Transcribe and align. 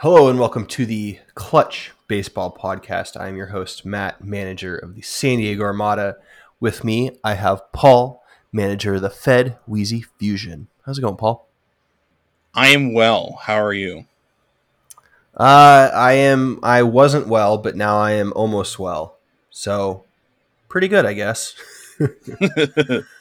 Hello 0.00 0.28
and 0.28 0.38
welcome 0.38 0.66
to 0.66 0.84
the 0.84 1.20
Clutch 1.34 1.90
Baseball 2.06 2.54
Podcast. 2.54 3.18
I 3.18 3.28
am 3.28 3.36
your 3.38 3.46
host, 3.46 3.86
Matt, 3.86 4.22
manager 4.22 4.76
of 4.76 4.94
the 4.94 5.00
San 5.00 5.38
Diego 5.38 5.64
Armada. 5.64 6.18
With 6.60 6.84
me, 6.84 7.12
I 7.24 7.32
have 7.32 7.72
Paul, 7.72 8.22
manager 8.52 8.96
of 8.96 9.00
the 9.00 9.08
Fed 9.08 9.56
Wheezy 9.66 10.02
Fusion. 10.18 10.66
How's 10.84 10.98
it 10.98 11.00
going, 11.00 11.16
Paul? 11.16 11.48
I 12.54 12.68
am 12.68 12.92
well. 12.92 13.38
How 13.44 13.54
are 13.54 13.72
you? 13.72 14.04
Uh, 15.34 15.88
I 15.94 16.12
am. 16.12 16.60
I 16.62 16.82
wasn't 16.82 17.26
well, 17.26 17.56
but 17.56 17.74
now 17.74 17.96
I 17.96 18.12
am 18.12 18.34
almost 18.36 18.78
well. 18.78 19.16
So, 19.48 20.04
pretty 20.68 20.88
good, 20.88 21.06
I 21.06 21.14
guess. 21.14 21.54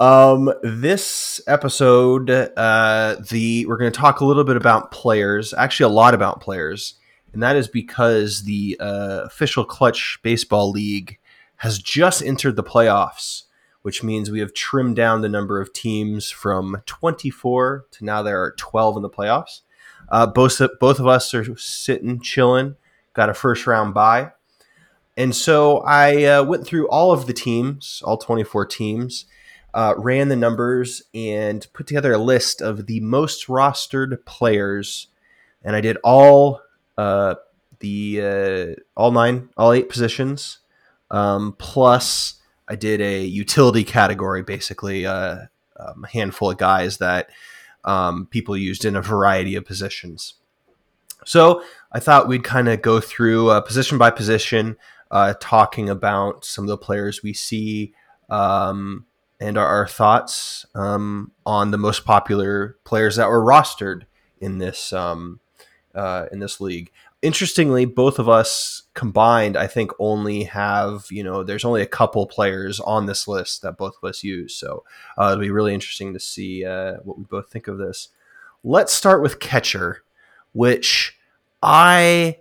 Um, 0.00 0.52
this 0.62 1.40
episode, 1.48 2.30
uh, 2.30 3.16
the 3.30 3.66
we're 3.66 3.76
going 3.76 3.90
to 3.90 3.98
talk 3.98 4.20
a 4.20 4.24
little 4.24 4.44
bit 4.44 4.56
about 4.56 4.92
players, 4.92 5.52
actually 5.52 5.90
a 5.90 5.94
lot 5.94 6.14
about 6.14 6.40
players, 6.40 6.94
and 7.32 7.42
that 7.42 7.56
is 7.56 7.66
because 7.66 8.44
the 8.44 8.76
uh, 8.78 9.22
official 9.24 9.64
Clutch 9.64 10.20
Baseball 10.22 10.70
League 10.70 11.18
has 11.56 11.80
just 11.80 12.22
entered 12.22 12.54
the 12.54 12.62
playoffs, 12.62 13.44
which 13.82 14.04
means 14.04 14.30
we 14.30 14.38
have 14.38 14.54
trimmed 14.54 14.94
down 14.94 15.20
the 15.20 15.28
number 15.28 15.60
of 15.60 15.72
teams 15.72 16.30
from 16.30 16.80
24 16.86 17.86
to 17.90 18.04
now 18.04 18.22
there 18.22 18.40
are 18.40 18.52
12 18.52 18.98
in 18.98 19.02
the 19.02 19.10
playoffs. 19.10 19.62
Uh, 20.10 20.28
both 20.28 20.60
both 20.78 21.00
of 21.00 21.08
us 21.08 21.34
are 21.34 21.56
sitting 21.58 22.20
chilling, 22.20 22.76
got 23.14 23.30
a 23.30 23.34
first 23.34 23.66
round 23.66 23.94
bye, 23.94 24.30
and 25.16 25.34
so 25.34 25.78
I 25.78 26.22
uh, 26.22 26.44
went 26.44 26.64
through 26.64 26.88
all 26.88 27.10
of 27.10 27.26
the 27.26 27.32
teams, 27.32 28.00
all 28.04 28.16
24 28.16 28.64
teams 28.66 29.26
uh, 29.78 29.94
ran 29.96 30.28
the 30.28 30.34
numbers 30.34 31.04
and 31.14 31.64
put 31.72 31.86
together 31.86 32.12
a 32.12 32.18
list 32.18 32.60
of 32.60 32.86
the 32.86 32.98
most 32.98 33.46
rostered 33.46 34.24
players, 34.24 35.06
and 35.62 35.76
I 35.76 35.80
did 35.80 35.96
all 36.02 36.60
uh, 36.96 37.36
the 37.78 38.20
uh, 38.20 38.80
all 38.96 39.12
nine, 39.12 39.50
all 39.56 39.72
eight 39.72 39.88
positions, 39.88 40.58
um, 41.12 41.54
plus 41.60 42.40
I 42.66 42.74
did 42.74 43.00
a 43.00 43.24
utility 43.24 43.84
category, 43.84 44.42
basically 44.42 45.06
uh, 45.06 45.42
um, 45.78 46.04
a 46.04 46.08
handful 46.08 46.50
of 46.50 46.58
guys 46.58 46.98
that 46.98 47.30
um, 47.84 48.26
people 48.26 48.56
used 48.56 48.84
in 48.84 48.96
a 48.96 49.00
variety 49.00 49.54
of 49.54 49.64
positions. 49.64 50.34
So 51.24 51.62
I 51.92 52.00
thought 52.00 52.26
we'd 52.26 52.42
kind 52.42 52.68
of 52.68 52.82
go 52.82 52.98
through 52.98 53.50
uh, 53.50 53.60
position 53.60 53.96
by 53.96 54.10
position, 54.10 54.76
uh, 55.12 55.34
talking 55.40 55.88
about 55.88 56.44
some 56.44 56.64
of 56.64 56.68
the 56.68 56.76
players 56.76 57.22
we 57.22 57.32
see. 57.32 57.94
Um, 58.28 59.04
and 59.40 59.56
our, 59.56 59.86
thoughts 59.86 60.66
um, 60.74 61.32
on 61.46 61.70
the 61.70 61.78
most 61.78 62.04
popular 62.04 62.76
players 62.84 63.16
that 63.16 63.28
were 63.28 63.44
rostered 63.44 64.02
in 64.40 64.58
this 64.58 64.92
um, 64.92 65.40
uh, 65.94 66.26
in 66.32 66.40
this 66.40 66.60
league. 66.60 66.90
Interestingly, 67.20 67.84
both 67.84 68.18
of 68.18 68.28
us 68.28 68.84
combined, 68.94 69.56
I 69.56 69.66
think, 69.66 69.90
only 69.98 70.44
have 70.44 71.06
you 71.10 71.22
know 71.22 71.42
there's 71.42 71.64
only 71.64 71.82
a 71.82 71.86
couple 71.86 72.26
players 72.26 72.80
on 72.80 73.06
this 73.06 73.26
list 73.28 73.62
that 73.62 73.76
both 73.76 73.94
of 74.02 74.08
us 74.08 74.22
use. 74.22 74.54
So 74.54 74.84
uh, 75.16 75.30
it'll 75.32 75.40
be 75.40 75.50
really 75.50 75.74
interesting 75.74 76.12
to 76.14 76.20
see 76.20 76.64
uh, 76.64 76.94
what 77.04 77.18
we 77.18 77.24
both 77.24 77.50
think 77.50 77.68
of 77.68 77.78
this. 77.78 78.08
Let's 78.64 78.92
start 78.92 79.22
with 79.22 79.40
catcher, 79.40 80.02
which 80.52 81.16
I 81.62 82.38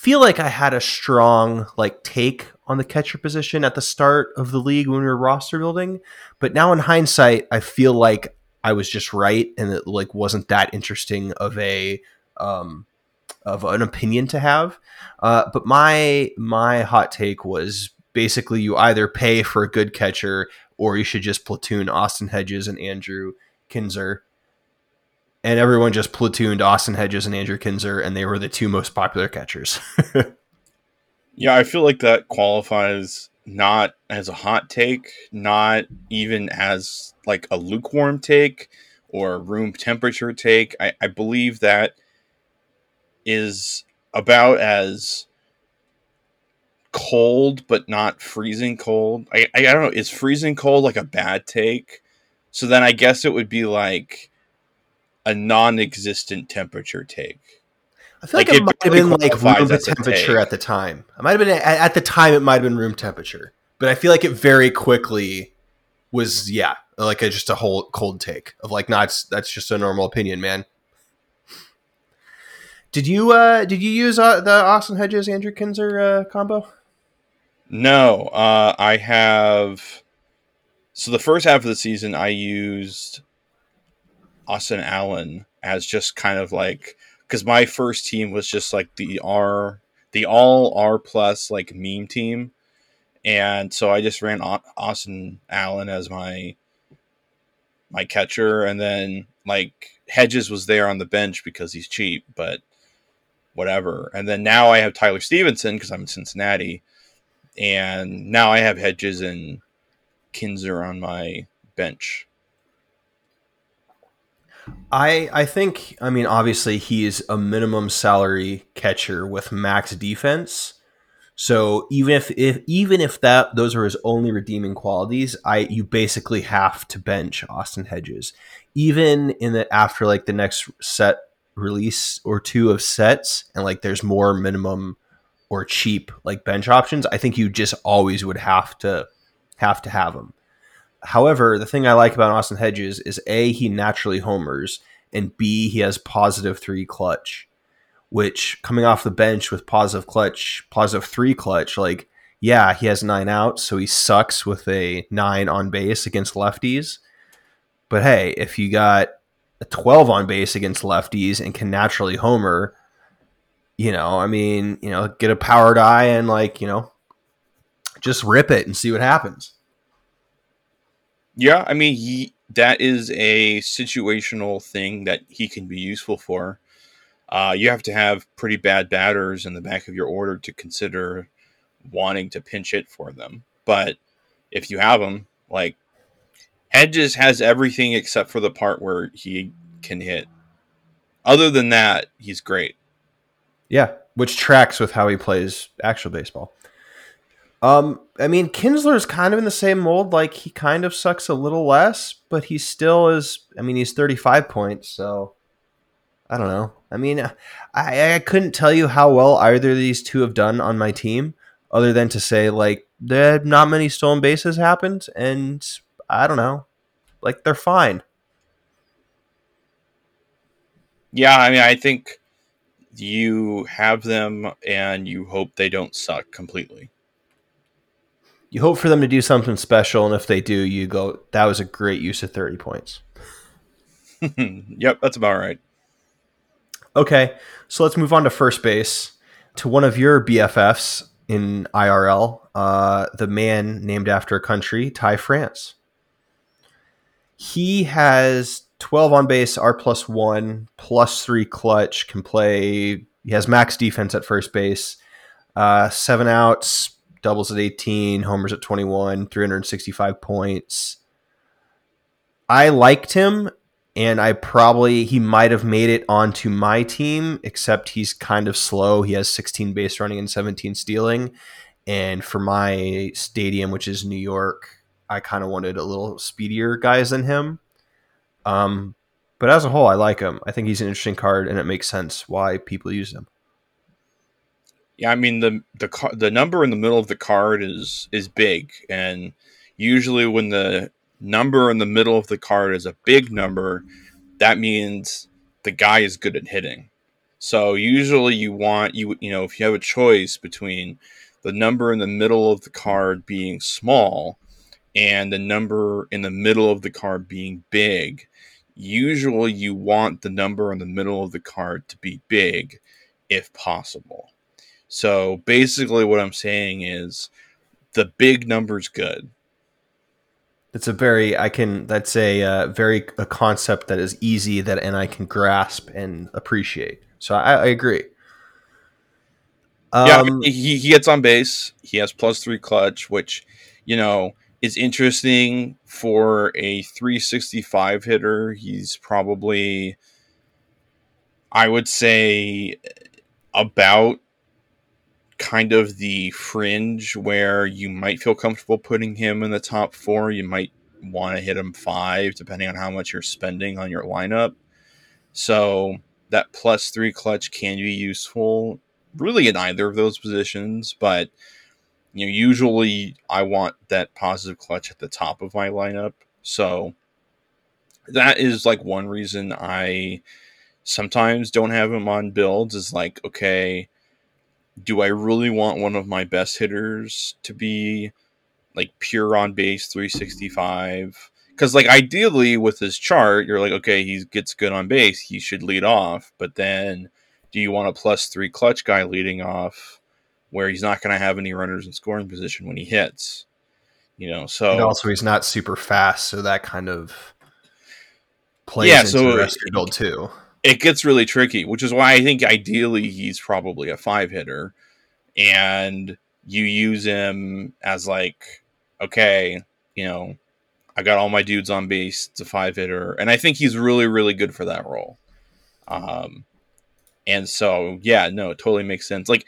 feel 0.00 0.18
like 0.18 0.40
I 0.40 0.48
had 0.48 0.72
a 0.72 0.80
strong 0.80 1.66
like 1.76 2.02
take 2.02 2.46
on 2.66 2.78
the 2.78 2.84
catcher 2.84 3.18
position 3.18 3.64
at 3.64 3.74
the 3.74 3.82
start 3.82 4.30
of 4.34 4.50
the 4.50 4.58
league 4.58 4.86
when 4.86 5.00
we 5.00 5.06
were 5.06 5.14
roster 5.14 5.58
building, 5.58 6.00
but 6.38 6.54
now 6.54 6.72
in 6.72 6.78
hindsight, 6.78 7.46
I 7.50 7.60
feel 7.60 7.92
like 7.92 8.34
I 8.64 8.72
was 8.72 8.88
just 8.88 9.12
right 9.12 9.50
and 9.58 9.70
it 9.70 9.86
like 9.86 10.14
wasn't 10.14 10.48
that 10.48 10.72
interesting 10.72 11.32
of 11.32 11.58
a 11.58 12.00
um, 12.38 12.86
of 13.44 13.62
an 13.64 13.82
opinion 13.82 14.26
to 14.28 14.38
have. 14.38 14.78
Uh, 15.18 15.50
but 15.52 15.66
my 15.66 16.30
my 16.38 16.80
hot 16.80 17.12
take 17.12 17.44
was 17.44 17.90
basically 18.14 18.62
you 18.62 18.78
either 18.78 19.06
pay 19.06 19.42
for 19.42 19.64
a 19.64 19.70
good 19.70 19.92
catcher 19.92 20.48
or 20.78 20.96
you 20.96 21.04
should 21.04 21.20
just 21.20 21.44
platoon 21.44 21.90
Austin 21.90 22.28
Hedges 22.28 22.68
and 22.68 22.78
Andrew 22.78 23.32
Knizner. 23.68 24.20
And 25.42 25.58
everyone 25.58 25.92
just 25.92 26.12
platooned 26.12 26.60
Austin 26.60 26.94
Hedges 26.94 27.26
and 27.26 27.34
Andrew 27.34 27.58
Knizner, 27.58 28.04
and 28.04 28.16
they 28.16 28.26
were 28.26 28.38
the 28.38 28.48
two 28.48 28.68
most 28.68 28.94
popular 28.94 29.28
catchers. 29.28 29.80
Yeah, 31.36 31.56
I 31.56 31.64
feel 31.64 31.82
like 31.82 32.00
that 32.00 32.28
qualifies 32.28 33.30
not 33.46 33.94
as 34.10 34.28
a 34.28 34.34
hot 34.34 34.68
take, 34.68 35.10
not 35.32 35.86
even 36.10 36.50
as 36.50 37.14
like 37.26 37.46
a 37.50 37.56
lukewarm 37.56 38.18
take 38.18 38.68
or 39.08 39.38
room 39.38 39.72
temperature 39.72 40.34
take. 40.34 40.76
I, 40.78 40.92
I 41.00 41.06
believe 41.06 41.60
that 41.60 41.94
is 43.24 43.84
about 44.12 44.60
as 44.60 45.26
cold 46.92 47.66
but 47.68 47.88
not 47.88 48.20
freezing 48.20 48.76
cold. 48.76 49.26
I, 49.32 49.46
I, 49.54 49.60
I 49.60 49.72
don't 49.72 49.82
know, 49.82 49.98
is 49.98 50.10
freezing 50.10 50.56
cold 50.56 50.84
like 50.84 50.96
a 50.96 51.04
bad 51.04 51.46
take? 51.46 52.02
So 52.50 52.66
then 52.66 52.82
I 52.82 52.92
guess 52.92 53.24
it 53.24 53.32
would 53.32 53.48
be 53.48 53.64
like 53.64 54.29
a 55.24 55.34
non 55.34 55.78
existent 55.78 56.48
temperature 56.48 57.04
take. 57.04 57.40
I 58.22 58.26
feel 58.26 58.38
like, 58.38 58.48
like 58.48 58.56
it, 58.56 58.62
it 58.62 58.64
might 58.64 58.82
have 58.82 58.92
been 58.92 59.10
like 59.10 59.42
room 59.42 59.78
temperature 59.78 60.38
at 60.38 60.50
the 60.50 60.58
time. 60.58 61.04
It 61.18 61.22
might 61.22 61.30
have 61.30 61.40
been 61.40 61.48
at 61.48 61.94
the 61.94 62.00
time. 62.00 62.34
It 62.34 62.40
might 62.40 62.54
have 62.54 62.62
been 62.62 62.76
room 62.76 62.94
temperature, 62.94 63.52
but 63.78 63.88
I 63.88 63.94
feel 63.94 64.10
like 64.10 64.24
it 64.24 64.32
very 64.32 64.70
quickly 64.70 65.54
was 66.12 66.50
yeah, 66.50 66.74
like 66.98 67.22
a, 67.22 67.30
just 67.30 67.48
a 67.48 67.54
whole 67.54 67.84
cold 67.90 68.20
take 68.20 68.54
of 68.60 68.70
like, 68.70 68.88
not 68.88 69.08
nah, 69.08 69.36
that's 69.36 69.50
just 69.50 69.70
a 69.70 69.78
normal 69.78 70.04
opinion, 70.04 70.40
man. 70.40 70.66
Did 72.92 73.06
you 73.06 73.32
uh 73.32 73.64
did 73.64 73.82
you 73.82 73.90
use 73.90 74.18
uh, 74.18 74.40
the 74.40 74.50
Austin 74.50 74.96
Hedges 74.96 75.28
Andrew 75.28 75.52
Knizner 75.52 76.22
uh, 76.22 76.24
combo? 76.24 76.68
No, 77.68 78.24
uh, 78.32 78.74
I 78.78 78.96
have. 78.96 80.02
So 80.92 81.12
the 81.12 81.20
first 81.20 81.46
half 81.46 81.60
of 81.60 81.66
the 81.66 81.76
season, 81.76 82.16
I 82.16 82.28
used 82.28 83.20
Austin 84.50 84.80
Allen 84.80 85.46
as 85.62 85.86
just 85.86 86.16
kind 86.16 86.40
of 86.40 86.50
like 86.50 86.96
because 87.22 87.44
my 87.44 87.64
first 87.66 88.06
team 88.06 88.32
was 88.32 88.48
just 88.48 88.72
like 88.72 88.96
the 88.96 89.20
R, 89.22 89.80
the 90.10 90.26
all 90.26 90.74
R 90.76 90.98
plus 90.98 91.52
like 91.52 91.72
meme 91.72 92.08
team, 92.08 92.50
and 93.24 93.72
so 93.72 93.90
I 93.90 94.00
just 94.00 94.22
ran 94.22 94.40
Austin 94.40 95.40
Allen 95.48 95.88
as 95.88 96.10
my 96.10 96.56
my 97.90 98.04
catcher, 98.04 98.64
and 98.64 98.80
then 98.80 99.28
like 99.46 100.00
Hedges 100.08 100.50
was 100.50 100.66
there 100.66 100.88
on 100.88 100.98
the 100.98 101.06
bench 101.06 101.44
because 101.44 101.72
he's 101.72 101.86
cheap, 101.86 102.24
but 102.34 102.60
whatever. 103.54 104.10
And 104.12 104.28
then 104.28 104.42
now 104.42 104.72
I 104.72 104.78
have 104.78 104.94
Tyler 104.94 105.20
Stephenson 105.20 105.76
because 105.76 105.92
I'm 105.92 106.02
in 106.02 106.06
Cincinnati, 106.08 106.82
and 107.56 108.32
now 108.32 108.50
I 108.50 108.58
have 108.58 108.78
Hedges 108.78 109.20
and 109.20 109.60
Knizner 110.32 110.84
on 110.84 110.98
my 110.98 111.46
bench. 111.76 112.26
I 114.92 115.30
I 115.32 115.44
think 115.44 115.96
I 116.00 116.10
mean 116.10 116.26
obviously 116.26 116.78
he's 116.78 117.22
a 117.28 117.36
minimum 117.36 117.90
salary 117.90 118.66
catcher 118.74 119.26
with 119.26 119.52
max 119.52 119.92
defense. 119.92 120.74
So 121.36 121.86
even 121.90 122.14
if, 122.16 122.30
if 122.32 122.60
even 122.66 123.00
if 123.00 123.20
that 123.22 123.56
those 123.56 123.74
are 123.74 123.84
his 123.84 123.96
only 124.04 124.30
redeeming 124.30 124.74
qualities, 124.74 125.36
I 125.44 125.58
you 125.58 125.84
basically 125.84 126.42
have 126.42 126.86
to 126.88 126.98
bench 126.98 127.44
Austin 127.48 127.86
Hedges. 127.86 128.32
Even 128.74 129.30
in 129.30 129.54
the 129.54 129.72
after 129.72 130.06
like 130.06 130.26
the 130.26 130.32
next 130.32 130.68
set 130.82 131.18
release 131.54 132.20
or 132.24 132.40
two 132.40 132.70
of 132.70 132.82
sets 132.82 133.44
and 133.54 133.64
like 133.64 133.82
there's 133.82 134.02
more 134.02 134.34
minimum 134.34 134.96
or 135.48 135.64
cheap 135.64 136.12
like 136.24 136.44
bench 136.44 136.68
options, 136.68 137.06
I 137.06 137.16
think 137.16 137.38
you 137.38 137.48
just 137.48 137.74
always 137.84 138.24
would 138.24 138.36
have 138.36 138.76
to 138.78 139.08
have 139.56 139.80
to 139.82 139.90
have 139.90 140.14
him. 140.14 140.32
However, 141.02 141.58
the 141.58 141.66
thing 141.66 141.86
I 141.86 141.94
like 141.94 142.14
about 142.14 142.30
Austin 142.30 142.58
Hedges 142.58 143.00
is 143.00 143.20
A, 143.26 143.52
he 143.52 143.68
naturally 143.68 144.18
homers, 144.18 144.80
and 145.12 145.36
B, 145.36 145.68
he 145.68 145.80
has 145.80 145.98
positive 145.98 146.58
three 146.58 146.84
clutch, 146.84 147.48
which 148.10 148.60
coming 148.62 148.84
off 148.84 149.02
the 149.02 149.10
bench 149.10 149.50
with 149.50 149.66
positive 149.66 150.06
clutch, 150.06 150.66
positive 150.70 151.04
three 151.04 151.34
clutch, 151.34 151.78
like, 151.78 152.08
yeah, 152.40 152.72
he 152.74 152.86
has 152.86 153.02
nine 153.02 153.28
outs, 153.28 153.62
so 153.62 153.76
he 153.76 153.86
sucks 153.86 154.46
with 154.46 154.66
a 154.68 155.06
nine 155.10 155.48
on 155.48 155.70
base 155.70 156.06
against 156.06 156.34
lefties. 156.34 156.98
But 157.88 158.02
hey, 158.02 158.30
if 158.36 158.58
you 158.58 158.70
got 158.70 159.08
a 159.60 159.64
12 159.66 160.08
on 160.08 160.26
base 160.26 160.54
against 160.54 160.82
lefties 160.82 161.44
and 161.44 161.54
can 161.54 161.70
naturally 161.70 162.16
homer, 162.16 162.74
you 163.76 163.92
know, 163.92 164.18
I 164.18 164.26
mean, 164.26 164.78
you 164.80 164.90
know, 164.90 165.08
get 165.18 165.30
a 165.30 165.36
powered 165.36 165.76
eye 165.76 166.04
and 166.04 166.28
like, 166.28 166.60
you 166.60 166.66
know, 166.66 166.92
just 168.00 168.24
rip 168.24 168.50
it 168.50 168.66
and 168.66 168.76
see 168.76 168.92
what 168.92 169.00
happens. 169.00 169.52
Yeah, 171.36 171.64
I 171.66 171.74
mean, 171.74 171.94
he, 171.94 172.34
that 172.54 172.80
is 172.80 173.10
a 173.12 173.60
situational 173.60 174.62
thing 174.62 175.04
that 175.04 175.20
he 175.28 175.48
can 175.48 175.66
be 175.66 175.78
useful 175.78 176.18
for. 176.18 176.58
Uh, 177.28 177.54
you 177.56 177.70
have 177.70 177.82
to 177.84 177.92
have 177.92 178.26
pretty 178.36 178.56
bad 178.56 178.88
batters 178.88 179.46
in 179.46 179.54
the 179.54 179.60
back 179.60 179.86
of 179.86 179.94
your 179.94 180.08
order 180.08 180.36
to 180.36 180.52
consider 180.52 181.28
wanting 181.92 182.28
to 182.30 182.40
pinch 182.40 182.74
it 182.74 182.88
for 182.88 183.12
them. 183.12 183.44
But 183.64 183.96
if 184.50 184.70
you 184.70 184.78
have 184.78 185.00
them, 185.00 185.26
like 185.48 185.76
Hedges 186.68 187.14
has 187.14 187.40
everything 187.40 187.92
except 187.92 188.30
for 188.30 188.40
the 188.40 188.50
part 188.50 188.82
where 188.82 189.10
he 189.14 189.52
can 189.82 190.00
hit. 190.00 190.26
Other 191.24 191.50
than 191.50 191.68
that, 191.68 192.06
he's 192.18 192.40
great. 192.40 192.76
Yeah, 193.68 193.92
which 194.14 194.36
tracks 194.36 194.80
with 194.80 194.92
how 194.92 195.06
he 195.08 195.16
plays 195.16 195.68
actual 195.82 196.10
baseball. 196.10 196.52
Um, 197.62 198.00
I 198.18 198.26
mean, 198.26 198.48
Knizner 198.48 198.96
is 198.96 199.04
kind 199.04 199.34
of 199.34 199.38
in 199.38 199.44
the 199.44 199.50
same 199.50 199.78
mold. 199.78 200.12
Like 200.12 200.32
he 200.32 200.50
kind 200.50 200.84
of 200.84 200.94
sucks 200.94 201.28
a 201.28 201.34
little 201.34 201.66
less, 201.66 202.14
but 202.30 202.44
he 202.44 202.56
still 202.56 203.08
is. 203.08 203.46
I 203.58 203.62
mean, 203.62 203.76
he's 203.76 203.92
thirty-five 203.92 204.48
points, 204.48 204.88
so 204.88 205.34
I 206.28 206.38
don't 206.38 206.48
know. 206.48 206.72
I 206.90 206.96
mean, 206.96 207.20
I, 207.74 208.14
I 208.14 208.18
couldn't 208.20 208.52
tell 208.52 208.72
you 208.72 208.88
how 208.88 209.12
well 209.12 209.36
either 209.36 209.72
of 209.72 209.76
these 209.76 210.02
two 210.02 210.20
have 210.22 210.34
done 210.34 210.60
on 210.60 210.78
my 210.78 210.90
team, 210.90 211.34
other 211.70 211.92
than 211.92 212.08
to 212.10 212.20
say 212.20 212.48
like 212.50 212.86
there 212.98 213.38
not 213.44 213.68
many 213.68 213.88
stolen 213.88 214.20
bases 214.20 214.56
happened, 214.56 215.06
and 215.14 215.66
I 216.08 216.26
don't 216.26 216.38
know, 216.38 216.66
like 217.20 217.44
they're 217.44 217.54
fine. 217.54 218.02
Yeah, 221.12 221.36
I 221.36 221.50
mean, 221.50 221.60
I 221.60 221.74
think 221.74 222.20
you 222.94 223.64
have 223.64 224.02
them, 224.02 224.50
and 224.66 225.06
you 225.06 225.26
hope 225.26 225.56
they 225.56 225.68
don't 225.68 225.94
suck 225.94 226.30
completely. 226.32 226.90
You 228.50 228.60
hope 228.60 228.78
for 228.78 228.88
them 228.88 229.00
to 229.00 229.08
do 229.08 229.22
something 229.22 229.56
special, 229.56 230.06
and 230.06 230.14
if 230.14 230.26
they 230.26 230.40
do, 230.40 230.54
you 230.54 230.86
go, 230.86 231.20
"That 231.30 231.44
was 231.44 231.60
a 231.60 231.64
great 231.64 232.02
use 232.02 232.22
of 232.22 232.32
thirty 232.32 232.56
points." 232.56 233.00
yep, 234.36 234.98
that's 235.00 235.16
about 235.16 235.38
right. 235.38 235.58
Okay, 236.96 237.36
so 237.68 237.84
let's 237.84 237.96
move 237.96 238.12
on 238.12 238.24
to 238.24 238.30
first 238.30 238.62
base 238.62 239.12
to 239.56 239.68
one 239.68 239.84
of 239.84 239.96
your 239.96 240.24
BFFs 240.24 241.04
in 241.28 241.68
IRL, 241.72 242.40
uh, 242.54 243.06
the 243.14 243.28
man 243.28 243.84
named 243.86 244.08
after 244.08 244.34
a 244.34 244.40
country, 244.40 244.90
Ty 244.90 245.16
France. 245.16 245.74
He 247.36 247.84
has 247.84 248.62
12 248.80 249.12
on 249.12 249.26
base, 249.26 249.56
R 249.56 249.72
plus 249.72 250.08
one, 250.08 250.68
plus 250.76 251.24
three 251.24 251.44
clutch, 251.44 252.08
can 252.08 252.22
play. 252.22 253.06
He 253.24 253.30
has 253.30 253.46
max 253.46 253.76
defense 253.76 254.14
at 254.14 254.24
first 254.24 254.52
base, 254.52 254.96
uh, 255.54 255.88
seven 255.90 256.26
outs, 256.26 256.96
doubles 257.22 257.52
at 257.52 257.58
18, 257.58 258.22
homers 258.22 258.52
at 258.52 258.62
21, 258.62 259.28
365 259.28 260.20
points. 260.20 260.98
I 262.48 262.68
liked 262.68 263.12
him 263.12 263.50
and 263.96 264.20
I 264.20 264.32
probably 264.32 265.04
he 265.04 265.18
might 265.18 265.50
have 265.50 265.64
made 265.64 265.90
it 265.90 266.04
onto 266.08 266.48
my 266.48 266.82
team, 266.82 267.40
except 267.42 267.90
he's 267.90 268.12
kind 268.12 268.48
of 268.48 268.56
slow. 268.56 269.02
He 269.02 269.14
has 269.14 269.28
16 269.32 269.72
base 269.72 269.98
running 270.00 270.18
and 270.18 270.30
17 270.30 270.74
stealing, 270.74 271.32
and 271.86 272.24
for 272.24 272.38
my 272.38 273.10
stadium, 273.14 273.70
which 273.70 273.88
is 273.88 274.04
New 274.04 274.16
York, 274.16 274.76
I 275.08 275.20
kind 275.20 275.42
of 275.42 275.50
wanted 275.50 275.76
a 275.76 275.82
little 275.82 276.18
speedier 276.18 276.76
guys 276.76 277.10
than 277.10 277.24
him. 277.24 277.58
Um, 278.46 278.94
but 279.38 279.50
as 279.50 279.64
a 279.64 279.70
whole, 279.70 279.86
I 279.86 279.94
like 279.94 280.20
him. 280.20 280.38
I 280.46 280.52
think 280.52 280.68
he's 280.68 280.80
an 280.80 280.88
interesting 280.88 281.16
card, 281.16 281.48
and 281.48 281.58
it 281.58 281.64
makes 281.64 281.88
sense 281.88 282.28
why 282.28 282.58
people 282.58 282.92
use 282.92 283.12
him. 283.12 283.26
Yeah, 285.00 285.12
I 285.12 285.14
mean 285.14 285.40
the 285.40 285.62
the 285.78 285.88
the 286.12 286.30
number 286.30 286.62
in 286.62 286.68
the 286.68 286.76
middle 286.76 286.98
of 286.98 287.06
the 287.06 287.16
card 287.16 287.62
is 287.62 288.06
is 288.12 288.28
big, 288.28 288.70
and 288.90 289.32
usually 289.78 290.26
when 290.26 290.50
the 290.50 290.92
number 291.20 291.70
in 291.70 291.78
the 291.78 291.86
middle 291.86 292.18
of 292.18 292.26
the 292.26 292.36
card 292.36 292.74
is 292.76 292.84
a 292.84 292.96
big 293.06 293.32
number, 293.32 293.82
that 294.40 294.58
means 294.58 295.28
the 295.62 295.70
guy 295.70 296.00
is 296.00 296.18
good 296.18 296.36
at 296.36 296.48
hitting. 296.48 296.90
So 297.38 297.72
usually 297.74 298.34
you 298.34 298.52
want 298.52 298.94
you 298.94 299.16
you 299.20 299.30
know 299.30 299.44
if 299.44 299.58
you 299.58 299.64
have 299.64 299.74
a 299.74 299.78
choice 299.78 300.36
between 300.36 300.98
the 301.42 301.52
number 301.52 301.94
in 301.94 301.98
the 301.98 302.06
middle 302.06 302.52
of 302.52 302.60
the 302.60 302.70
card 302.70 303.24
being 303.24 303.58
small 303.58 304.38
and 304.94 305.32
the 305.32 305.38
number 305.38 306.08
in 306.10 306.20
the 306.20 306.30
middle 306.30 306.70
of 306.70 306.82
the 306.82 306.90
card 306.90 307.26
being 307.26 307.64
big, 307.70 308.28
usually 308.74 309.52
you 309.52 309.74
want 309.74 310.20
the 310.20 310.28
number 310.30 310.72
in 310.72 310.78
the 310.78 310.84
middle 310.84 311.24
of 311.24 311.32
the 311.32 311.40
card 311.40 311.88
to 311.88 311.96
be 311.98 312.20
big 312.28 312.80
if 313.30 313.50
possible. 313.54 314.32
So 314.90 315.38
basically 315.46 316.04
what 316.04 316.20
I'm 316.20 316.34
saying 316.34 316.82
is 316.82 317.30
the 317.94 318.12
big 318.18 318.46
number's 318.46 318.88
good 318.88 319.30
it's 320.72 320.86
a 320.86 320.92
very 320.92 321.36
I 321.36 321.48
can 321.48 321.86
that's 321.86 322.14
a 322.16 322.42
uh, 322.42 322.66
very 322.68 323.04
a 323.18 323.26
concept 323.26 323.88
that 323.88 323.98
is 323.98 324.16
easy 324.20 324.60
that 324.60 324.78
and 324.78 324.96
I 324.96 325.06
can 325.06 325.26
grasp 325.26 325.90
and 325.94 326.28
appreciate. 326.32 327.02
So 327.18 327.34
I, 327.34 327.54
I 327.54 327.66
agree. 327.66 328.04
Um, 329.92 330.06
yeah, 330.06 330.50
he, 330.50 330.76
he 330.78 330.88
gets 330.88 331.08
on 331.08 331.20
base. 331.20 331.72
He 331.82 331.96
has 331.96 332.12
plus 332.12 332.42
three 332.42 332.58
clutch, 332.58 333.10
which 333.10 333.44
you 333.84 333.96
know 333.96 334.32
is 334.62 334.76
interesting 334.76 335.76
for 335.84 336.52
a 336.54 336.82
365 336.82 338.04
hitter. 338.04 338.52
He's 338.52 338.96
probably, 338.98 339.96
I 341.50 341.66
would 341.66 341.88
say, 341.88 342.76
about 343.54 344.20
kind 345.40 345.72
of 345.72 345.96
the 345.96 346.30
fringe 346.32 347.16
where 347.16 347.66
you 347.66 347.88
might 347.88 348.20
feel 348.20 348.34
comfortable 348.34 348.78
putting 348.78 349.16
him 349.16 349.42
in 349.42 349.50
the 349.50 349.58
top 349.58 349.94
four. 349.94 350.30
You 350.30 350.44
might 350.44 350.70
want 351.02 351.36
to 351.36 351.42
hit 351.42 351.56
him 351.56 351.72
five, 351.72 352.34
depending 352.34 352.68
on 352.68 352.76
how 352.76 352.90
much 352.90 353.12
you're 353.12 353.22
spending 353.22 353.78
on 353.78 353.90
your 353.90 354.04
lineup. 354.04 354.54
So 355.32 355.96
that 356.28 356.52
plus 356.52 356.90
three 356.90 357.12
clutch 357.12 357.50
can 357.50 357.78
be 357.78 357.90
useful 357.90 358.78
really 359.16 359.48
in 359.48 359.56
either 359.56 359.88
of 359.88 359.96
those 359.96 360.18
positions, 360.18 360.94
but 360.98 361.30
you 362.12 362.26
know, 362.26 362.32
usually 362.32 363.16
I 363.28 363.42
want 363.42 363.76
that 363.88 364.14
positive 364.14 364.58
clutch 364.58 364.90
at 364.90 364.98
the 364.98 365.08
top 365.08 365.42
of 365.42 365.54
my 365.54 365.70
lineup. 365.70 366.12
So 366.42 366.94
that 368.08 368.38
is 368.38 368.66
like 368.66 368.84
one 368.84 369.08
reason 369.08 369.52
I 369.52 370.22
sometimes 370.84 371.50
don't 371.50 371.70
have 371.70 371.92
him 371.92 372.08
on 372.08 372.32
builds 372.32 372.74
is 372.74 372.92
like, 372.92 373.20
okay, 373.24 373.88
do 374.84 375.00
I 375.00 375.08
really 375.08 375.50
want 375.50 375.78
one 375.78 375.96
of 375.96 376.06
my 376.06 376.24
best 376.24 376.58
hitters 376.58 377.34
to 377.42 377.54
be 377.54 378.12
like 378.74 378.92
pure 378.98 379.36
on 379.36 379.52
base 379.52 379.86
365? 379.88 381.30
Because 381.50 381.74
like 381.74 381.86
ideally 381.86 382.56
with 382.56 382.78
this 382.78 382.96
chart, 382.96 383.46
you're 383.46 383.60
like, 383.60 383.72
okay, 383.72 384.04
he 384.04 384.24
gets 384.24 384.54
good 384.54 384.72
on 384.72 384.88
base, 384.88 385.20
he 385.20 385.38
should 385.38 385.62
lead 385.62 385.84
off. 385.84 386.32
But 386.38 386.54
then, 386.54 387.10
do 387.52 387.60
you 387.60 387.70
want 387.70 387.88
a 387.88 387.92
plus 387.92 388.26
three 388.26 388.48
clutch 388.48 388.84
guy 388.84 389.04
leading 389.04 389.42
off, 389.42 390.00
where 390.50 390.68
he's 390.68 390.82
not 390.82 391.00
going 391.00 391.12
to 391.12 391.18
have 391.18 391.38
any 391.38 391.52
runners 391.52 391.86
in 391.86 391.92
scoring 391.92 392.28
position 392.28 392.66
when 392.66 392.76
he 392.76 392.84
hits? 392.84 393.46
You 394.16 394.30
know, 394.30 394.46
so 394.46 394.72
and 394.72 394.80
also 394.80 395.08
he's 395.08 395.22
not 395.22 395.44
super 395.44 395.76
fast, 395.76 396.28
so 396.28 396.42
that 396.42 396.62
kind 396.62 396.88
of 396.88 397.34
plays 398.66 398.90
yeah, 398.90 399.00
into 399.00 399.10
so 399.10 399.30
the 399.32 399.38
rest 399.38 399.56
of 399.56 399.62
your 399.66 399.72
build 399.72 399.92
too 399.92 400.30
it 400.62 400.80
gets 400.80 401.04
really 401.04 401.24
tricky, 401.24 401.64
which 401.64 401.82
is 401.82 401.92
why 401.92 402.12
I 402.12 402.20
think 402.20 402.44
ideally 402.44 403.08
he's 403.08 403.40
probably 403.40 403.90
a 403.90 403.96
five 403.96 404.30
hitter, 404.30 404.74
and 405.36 406.16
you 406.46 406.64
use 406.64 407.04
him 407.04 407.72
as 407.82 408.06
like, 408.06 408.62
okay, 409.00 409.62
you 409.94 410.04
know, 410.04 410.36
I 410.96 411.02
got 411.02 411.18
all 411.18 411.28
my 411.28 411.42
dudes 411.42 411.70
on 411.70 411.88
base. 411.88 412.28
It's 412.30 412.40
a 412.40 412.44
five 412.44 412.76
hitter, 412.76 413.12
and 413.12 413.30
I 413.30 413.36
think 413.36 413.56
he's 413.56 413.76
really, 413.76 414.06
really 414.06 414.34
good 414.34 414.54
for 414.54 414.66
that 414.66 414.86
role. 414.86 415.18
Um, 415.88 416.44
and 417.26 417.48
so 417.48 417.98
yeah, 418.02 418.28
no, 418.28 418.50
it 418.50 418.58
totally 418.58 418.82
makes 418.82 419.08
sense. 419.08 419.28
Like, 419.28 419.46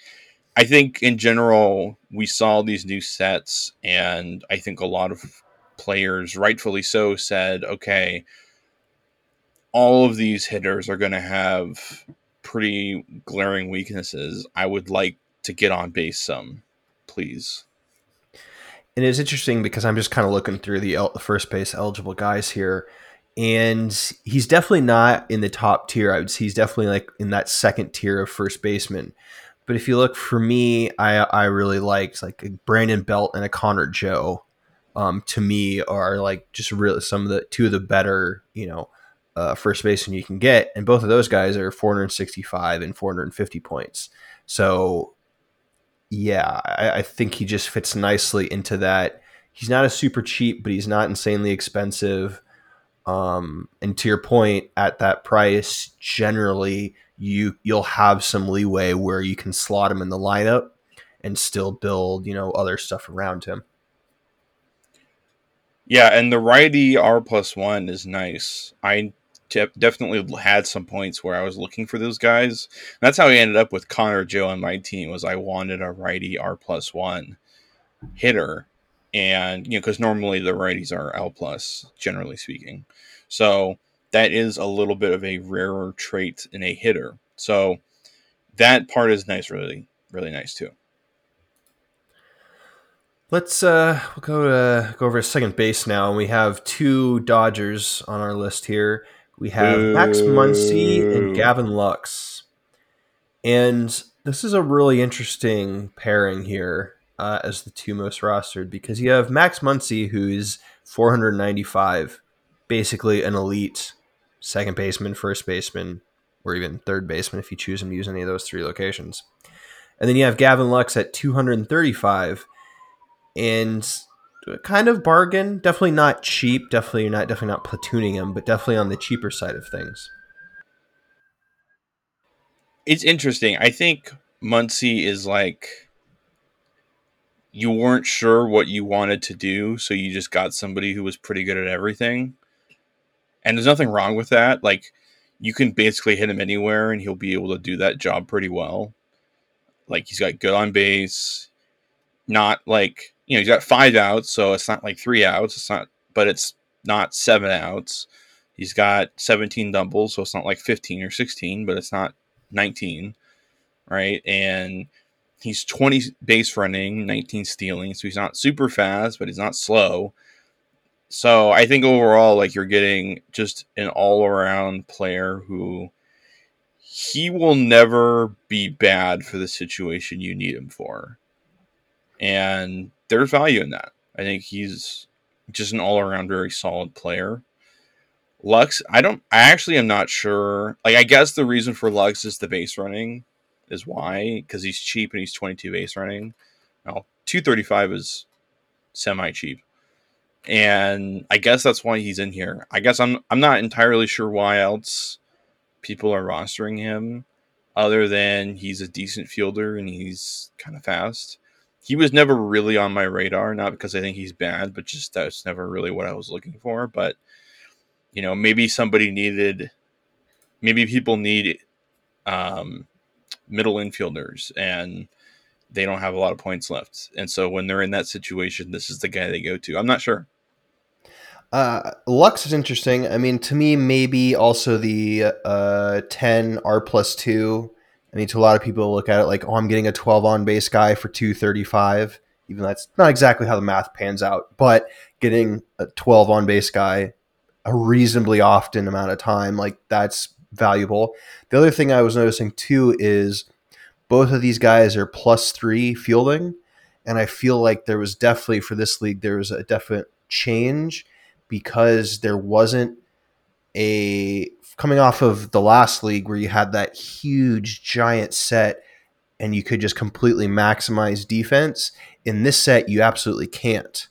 I 0.57 0.65
think 0.65 1.03
in 1.03 1.19
general 1.19 1.99
we 2.11 2.27
saw 2.27 2.63
these 2.63 2.87
new 2.87 3.01
sets, 3.01 3.73
and 3.85 4.45
I 4.51 4.57
think 4.57 4.81
a 4.81 4.87
lot 4.87 5.13
of 5.13 5.43
players, 5.77 6.37
rightfully 6.37 6.83
so, 6.83 7.17
said, 7.17 7.65
okay 7.65 8.25
all 9.73 10.05
of 10.05 10.17
these 10.17 10.47
hitters 10.47 10.89
are 10.89 10.97
going 10.97 11.13
to 11.13 11.21
have 11.21 12.05
pretty 12.43 13.05
glaring 13.25 13.71
weaknesses. 13.71 14.47
I 14.55 14.67
would 14.67 14.91
like 14.91 15.17
to 15.45 15.53
get 15.53 15.73
on 15.73 15.91
base 15.91 16.21
some, 16.21 16.63
please. 17.07 17.65
And 18.95 19.05
it's 19.05 19.19
interesting 19.19 19.63
because 19.63 19.85
I'm 19.85 19.97
just 19.97 20.11
kind 20.11 20.27
of 20.27 20.33
looking 20.33 20.59
through 20.59 20.81
the, 20.81 20.97
el- 20.97 21.15
first 21.15 21.51
base 21.51 21.75
eligible 21.75 22.13
guys 22.15 22.51
here, 22.51 22.87
and 23.39 24.13
he's 24.25 24.47
definitely 24.47 24.83
not 24.83 25.31
in 25.31 25.41
the 25.41 25.49
top 25.49 25.89
tier. 25.89 26.13
I 26.13 26.19
would 26.19 26.31
say 26.31 26.45
he's 26.45 26.55
definitely 26.55 26.89
like 26.89 27.11
in 27.19 27.31
that 27.31 27.49
second 27.49 27.95
tier 27.95 28.21
of 28.21 28.29
first 28.29 28.61
baseman. 28.61 29.15
But 29.65 29.77
if 29.77 29.89
you 29.89 29.97
look 29.97 30.17
for 30.17 30.39
me, 30.39 30.91
I 30.99 31.19
I 31.21 31.45
really 31.45 31.79
liked 31.79 32.23
like 32.23 32.45
Brandon 32.67 33.03
Belt 33.03 33.31
and 33.35 33.45
a 33.45 33.49
Connor 33.49 33.87
Joe. 33.87 34.45
Um, 34.95 35.23
to 35.29 35.41
me, 35.41 35.81
are 35.81 36.19
like 36.19 36.53
just 36.53 36.71
really 36.71 37.01
some 37.01 37.23
of 37.23 37.31
the 37.31 37.47
two 37.49 37.65
of 37.65 37.73
the 37.73 37.81
better, 37.81 38.43
you 38.53 38.67
know, 38.67 38.91
uh, 39.37 39.55
first 39.55 39.83
baseman 39.83 40.17
you 40.17 40.25
can 40.25 40.39
get, 40.39 40.71
and 40.77 40.87
both 40.87 41.03
of 41.03 41.09
those 41.09 41.29
guys 41.29 41.57
are 41.57 41.71
465 41.71 42.83
and 42.83 42.97
450 42.97 43.61
points. 43.61 44.11
So, 44.47 45.15
yeah, 46.11 46.61
I, 46.65 46.91
I, 46.91 47.03
think 47.03 47.35
he 47.35 47.45
just 47.45 47.71
fits 47.71 47.97
nicely 47.97 48.53
into 48.53 48.77
that. 48.79 49.23
He's 49.53 49.71
not 49.71 49.85
a 49.85 49.91
super 49.91 50.21
cheap, 50.21 50.63
but 50.63 50.73
he's 50.73 50.89
not 50.89 51.09
insanely 51.09 51.51
expensive. 51.51 52.43
Um, 53.07 53.69
and 53.81 53.97
to 53.99 54.09
your 54.09 54.19
point, 54.19 54.69
at 54.77 54.99
that 54.99 55.25
price, 55.25 55.93
generally 55.99 56.95
you 57.19 57.57
you'll 57.63 57.83
have 57.85 58.25
some 58.25 58.49
leeway 58.49 58.95
where 58.95 59.21
you 59.21 59.37
can 59.37 59.53
slot 59.53 59.93
him 59.93 60.03
in 60.03 60.09
the 60.09 60.19
lineup 60.19 60.71
and 61.21 61.39
still 61.39 61.73
build 61.73 62.27
you 62.27 62.35
know 62.35 62.51
other 62.53 62.77
stuff 62.77 63.09
around 63.09 63.45
him. 63.45 63.63
Yeah, 65.87 66.09
and 66.09 66.33
the 66.33 66.39
righty 66.39 66.97
R 66.97 67.21
plus 67.21 67.57
one 67.57 67.89
is 67.89 68.07
nice. 68.07 68.73
I 68.83 69.13
definitely 69.79 70.39
had 70.39 70.67
some 70.67 70.85
points 70.85 71.23
where 71.23 71.35
I 71.35 71.43
was 71.43 71.57
looking 71.59 71.87
for 71.87 71.99
those 71.99 72.19
guys. 72.19 72.69
And 72.73 73.07
that's 73.07 73.19
how 73.19 73.29
I 73.29 73.35
ended 73.35 73.57
up 73.57 73.73
with 73.73 73.89
Connor 73.89 74.25
Joe 74.25 74.49
on 74.49 74.61
my 74.61 74.77
team. 74.77 75.11
Was 75.11 75.25
I 75.25 75.37
wanted 75.37 75.83
a 75.83 75.91
righty 75.91 76.39
R 76.39 76.57
plus 76.57 76.93
one 76.93 77.37
hitter, 78.15 78.67
and 79.15 79.67
you 79.67 79.75
know 79.75 79.81
because 79.81 80.01
normally 80.01 80.41
the 80.41 80.53
righties 80.53 80.93
are 80.93 81.15
L 81.15 81.31
plus 81.31 81.87
generally 81.99 82.37
speaking, 82.37 82.85
so 83.29 83.79
that 84.11 84.33
is 84.33 84.57
a 84.57 84.67
little 84.67 84.97
bit 84.97 85.13
of 85.13 85.25
a 85.25 85.39
rarer 85.39 85.93
trait 85.97 86.47
in 86.53 86.63
a 86.63 86.75
hitter. 86.75 87.19
So 87.37 87.79
that 88.57 88.89
part 88.89 89.11
is 89.11 89.27
nice, 89.27 89.51
really, 89.51 89.89
really 90.11 90.31
nice 90.31 90.55
too. 90.55 90.71
Let's 93.31 93.63
uh, 93.63 93.99
we'll 94.15 94.21
go 94.21 94.49
uh, 94.49 94.93
go 94.93 95.07
over 95.07 95.17
a 95.17 95.23
second 95.23 95.57
base 95.57 95.87
now, 95.87 96.09
and 96.09 96.17
we 96.19 96.27
have 96.27 96.63
two 96.65 97.21
Dodgers 97.21 98.03
on 98.07 98.21
our 98.21 98.35
list 98.35 98.67
here. 98.67 99.07
We 99.43 99.51
have 99.51 99.77
Ooh. 99.77 99.93
Max 99.93 100.19
Muncy 100.19 101.01
and 101.17 101.35
Gavin 101.35 101.67
Lux, 101.67 102.45
and 103.43 103.89
this 104.23 104.45
is 104.45 104.53
a 104.53 104.63
really 104.63 105.03
interesting 105.03 105.91
pairing 105.97 106.45
here 106.45 106.95
uh, 107.19 107.41
as 107.43 107.63
the 107.63 107.71
two 107.71 107.93
most 107.93 108.21
rostered 108.21 108.71
because 108.71 109.01
you 109.01 109.11
have 109.11 109.31
Max 109.31 109.59
Muncy, 109.59 110.11
who's 110.11 110.61
495, 110.85 112.21
basically 112.69 113.25
an 113.25 113.35
elite 113.35 113.95
second 114.39 114.77
baseman, 114.77 115.13
first 115.13 115.45
baseman, 115.45 116.03
or 116.45 116.55
even 116.55 116.79
third 116.79 117.09
baseman 117.09 117.41
if 117.41 117.51
you 117.51 117.57
choose 117.57 117.83
him 117.83 117.91
to 117.91 117.97
use 117.97 118.07
any 118.07 118.21
of 118.21 118.29
those 118.29 118.45
three 118.45 118.63
locations. 118.63 119.25
And 119.99 120.09
then 120.09 120.15
you 120.15 120.23
have 120.23 120.37
Gavin 120.37 120.71
Lux 120.71 120.97
at 120.97 121.13
235 121.13 122.47
and 123.35 123.99
kind 124.63 124.89
of 124.89 125.03
bargain. 125.03 125.59
Definitely 125.59 125.93
not 125.93 126.23
cheap. 126.23 126.71
Definitely 126.71 127.09
not 127.09 127.29
definitely 127.29 127.49
not 127.49 127.65
platooning 127.65 128.15
him, 128.15 128.33
but 128.33 128.47
definitely 128.47 128.77
on 128.77 128.89
the 128.89 128.97
cheaper 128.97 129.31
side 129.31 129.55
of 129.55 129.67
things. 129.69 130.11
It's 132.85 133.05
interesting. 133.05 133.57
I 133.59 133.71
think 133.71 134.13
Muncy 134.43 135.05
is 135.05 135.27
like 135.27 135.69
you 137.53 137.71
weren't 137.71 138.07
sure 138.07 138.47
what 138.47 138.67
you 138.67 138.85
wanted 138.85 139.23
to 139.23 139.35
do, 139.35 139.77
so 139.79 139.95
you 139.95 140.13
just 140.13 140.31
got 140.31 140.55
somebody 140.55 140.95
who 140.95 141.05
was 141.05 141.17
pretty 141.17 141.45
good 141.45 141.59
at 141.59 141.69
everything. 141.69 142.35
And 143.45 143.57
there's 143.57 143.67
nothing 143.67 143.89
wrong 143.89 144.17
with 144.17 144.31
that. 144.31 144.65
Like 144.65 144.93
you 145.39 145.53
can 145.53 145.73
basically 145.73 146.17
hit 146.17 146.31
him 146.31 146.41
anywhere 146.41 146.93
and 146.93 147.01
he'll 147.01 147.15
be 147.15 147.35
able 147.35 147.51
to 147.51 147.59
do 147.59 147.77
that 147.77 147.99
job 147.99 148.27
pretty 148.27 148.49
well. 148.49 148.95
Like 149.89 150.07
he's 150.07 150.21
got 150.21 150.39
good 150.39 150.55
on 150.55 150.73
base, 150.73 151.51
not 152.27 152.61
like 152.67 153.12
you 153.27 153.37
know, 153.37 153.41
he's 153.41 153.49
got 153.49 153.63
five 153.63 153.95
outs, 153.95 154.31
so 154.31 154.53
it's 154.53 154.69
not 154.69 154.85
like 154.85 154.99
three 154.99 155.25
outs. 155.25 155.57
It's 155.57 155.71
not, 155.71 155.89
but 156.15 156.29
it's 156.29 156.55
not 156.85 157.15
seven 157.15 157.51
outs. 157.51 158.07
He's 158.55 158.73
got 158.73 159.11
17 159.17 159.73
doubles, 159.73 160.15
so 160.15 160.23
it's 160.23 160.35
not 160.35 160.45
like 160.45 160.59
15 160.59 161.03
or 161.03 161.11
16, 161.11 161.65
but 161.65 161.77
it's 161.77 161.93
not 161.93 162.15
19, 162.51 163.15
right? 163.89 164.23
And 164.27 164.87
he's 165.41 165.65
20 165.65 166.03
base 166.25 166.57
running, 166.57 167.07
19 167.07 167.45
stealing, 167.45 167.95
so 167.95 168.07
he's 168.07 168.17
not 168.17 168.37
super 168.37 168.69
fast, 168.69 169.19
but 169.19 169.29
he's 169.29 169.39
not 169.39 169.57
slow. 169.57 170.13
So 171.09 171.51
I 171.51 171.67
think 171.67 171.85
overall, 171.85 172.37
like 172.37 172.55
you're 172.55 172.65
getting 172.65 173.21
just 173.33 173.67
an 173.77 173.89
all 173.89 174.25
around 174.25 174.89
player 174.89 175.43
who 175.47 175.91
he 176.79 177.31
will 177.31 177.55
never 177.55 178.29
be 178.49 178.69
bad 178.69 179.25
for 179.25 179.39
the 179.39 179.49
situation 179.49 180.21
you 180.21 180.35
need 180.35 180.55
him 180.55 180.69
for. 180.69 181.19
And 182.21 182.91
there's 183.13 183.31
value 183.31 183.61
in 183.61 183.71
that. 183.71 183.93
I 184.17 184.23
think 184.23 184.43
he's 184.43 185.07
just 185.51 185.73
an 185.73 185.81
all 185.81 186.01
around 186.01 186.29
very 186.29 186.51
solid 186.51 186.95
player. 186.95 187.43
Lux, 188.43 188.81
I 188.91 189.03
don't, 189.03 189.23
I 189.31 189.41
actually 189.51 189.77
am 189.77 189.87
not 189.87 190.09
sure. 190.09 190.79
Like, 190.83 190.97
I 190.97 191.03
guess 191.03 191.33
the 191.33 191.45
reason 191.45 191.75
for 191.75 191.91
Lux 191.91 192.25
is 192.25 192.39
the 192.39 192.49
base 192.49 192.79
running, 192.79 193.25
is 193.69 193.87
why, 193.87 194.43
because 194.47 194.63
he's 194.63 194.79
cheap 194.79 195.13
and 195.13 195.21
he's 195.21 195.33
22 195.35 195.71
base 195.71 195.95
running. 195.95 196.33
Now, 196.87 197.05
235 197.27 197.93
is 197.93 198.27
semi 198.95 199.31
cheap. 199.31 199.61
And 200.49 201.27
I 201.31 201.37
guess 201.37 201.63
that's 201.63 201.85
why 201.85 201.99
he's 201.99 202.19
in 202.19 202.33
here. 202.33 202.67
I 202.71 202.81
guess 202.81 202.99
I'm 202.99 203.19
I'm 203.31 203.39
not 203.39 203.61
entirely 203.61 204.09
sure 204.09 204.29
why 204.29 204.59
else 204.59 205.19
people 205.83 206.13
are 206.13 206.25
rostering 206.25 206.79
him 206.79 207.27
other 207.77 208.09
than 208.09 208.57
he's 208.57 208.81
a 208.81 208.89
decent 208.89 209.29
fielder 209.29 209.77
and 209.77 209.89
he's 209.89 210.51
kind 210.59 210.77
of 210.77 210.83
fast 210.83 211.39
he 211.83 211.97
was 211.97 212.13
never 212.13 212.37
really 212.37 212.77
on 212.77 212.93
my 212.93 213.03
radar, 213.03 213.55
not 213.55 213.73
because 213.73 213.95
I 213.95 214.01
think 214.01 214.17
he's 214.17 214.33
bad, 214.33 214.73
but 214.73 214.85
just 214.85 215.13
that's 215.15 215.45
never 215.45 215.69
really 215.69 215.91
what 215.91 216.07
I 216.07 216.13
was 216.13 216.31
looking 216.31 216.55
for. 216.63 216.87
But 216.87 217.17
you 218.13 218.23
know, 218.23 218.35
maybe 218.35 218.69
somebody 218.69 219.11
needed, 219.11 219.71
maybe 220.61 220.87
people 220.87 221.17
need 221.17 221.59
um, 222.25 222.87
middle 223.49 223.75
infielders, 223.75 224.53
and 224.57 225.09
they 225.71 225.85
don't 225.85 225.99
have 225.99 226.15
a 226.15 226.19
lot 226.19 226.33
of 226.33 226.39
points 226.39 226.71
left, 226.71 227.11
and 227.17 227.29
so 227.29 227.49
when 227.49 227.67
they're 227.67 227.83
in 227.83 227.91
that 227.91 228.07
situation, 228.07 228.71
this 228.71 228.89
is 228.89 229.01
the 229.01 229.09
guy 229.09 229.29
they 229.29 229.43
go 229.43 229.57
to. 229.59 229.77
I'm 229.77 229.87
not 229.87 230.01
sure. 230.01 230.27
Uh, 231.51 231.91
Lux 232.07 232.47
is 232.47 232.53
interesting. 232.55 233.07
I 233.07 233.19
mean, 233.19 233.39
to 233.41 233.55
me, 233.55 233.77
maybe 233.77 234.35
also 234.35 234.79
the 234.79 235.33
uh, 235.45 236.01
10 236.09 236.61
R 236.65 236.81
plus 236.81 237.15
2 237.15 237.71
I 238.13 238.17
mean, 238.17 238.29
to 238.29 238.39
a 238.39 238.41
lot 238.41 238.57
of 238.57 238.63
people, 238.63 238.93
look 238.95 239.09
at 239.09 239.21
it 239.21 239.25
like, 239.25 239.47
oh, 239.47 239.55
I'm 239.55 239.69
getting 239.69 239.87
a 239.87 239.93
12 239.93 240.25
on 240.25 240.45
base 240.45 240.69
guy 240.69 240.95
for 240.95 241.09
235. 241.09 242.21
Even 242.49 242.63
that's 242.63 242.89
not 242.99 243.09
exactly 243.09 243.47
how 243.47 243.57
the 243.57 243.63
math 243.63 243.95
pans 243.95 244.23
out, 244.23 244.57
but 244.57 244.89
getting 245.21 245.63
a 245.79 245.87
12 245.87 246.29
on 246.29 246.45
base 246.45 246.71
guy 246.71 247.15
a 247.65 247.75
reasonably 247.75 248.41
often 248.41 248.89
amount 248.89 249.13
of 249.13 249.19
time, 249.19 249.57
like 249.57 249.79
that's 249.89 250.31
valuable. 250.53 251.15
The 251.51 251.59
other 251.59 251.71
thing 251.71 251.93
I 251.93 252.03
was 252.03 252.17
noticing 252.17 252.51
too 252.53 252.97
is 252.99 253.45
both 254.09 254.33
of 254.33 254.43
these 254.43 254.59
guys 254.59 254.97
are 254.97 255.07
plus 255.07 255.53
three 255.53 255.95
fielding. 255.95 256.55
And 257.07 257.19
I 257.19 257.27
feel 257.27 257.61
like 257.61 257.87
there 257.87 257.99
was 257.99 258.15
definitely 258.15 258.61
for 258.61 258.75
this 258.75 259.01
league, 259.01 259.21
there 259.21 259.39
was 259.39 259.51
a 259.51 259.63
definite 259.63 260.07
change 260.29 261.07
because 261.49 262.21
there 262.21 262.37
wasn't 262.37 262.99
a 263.77 264.51
coming 264.77 264.99
off 264.99 265.23
of 265.23 265.51
the 265.51 265.61
last 265.61 266.03
league 266.03 266.29
where 266.29 266.37
you 266.37 266.49
had 266.49 266.73
that 266.73 266.97
huge 266.97 267.83
giant 267.83 268.35
set 268.35 268.83
and 269.39 269.55
you 269.55 269.63
could 269.63 269.81
just 269.81 269.97
completely 269.97 270.47
maximize 270.47 271.27
defense. 271.27 271.93
In 272.25 272.43
this 272.43 272.59
set, 272.59 272.89
you 272.89 273.03
absolutely 273.03 273.49
can't. 273.49 274.09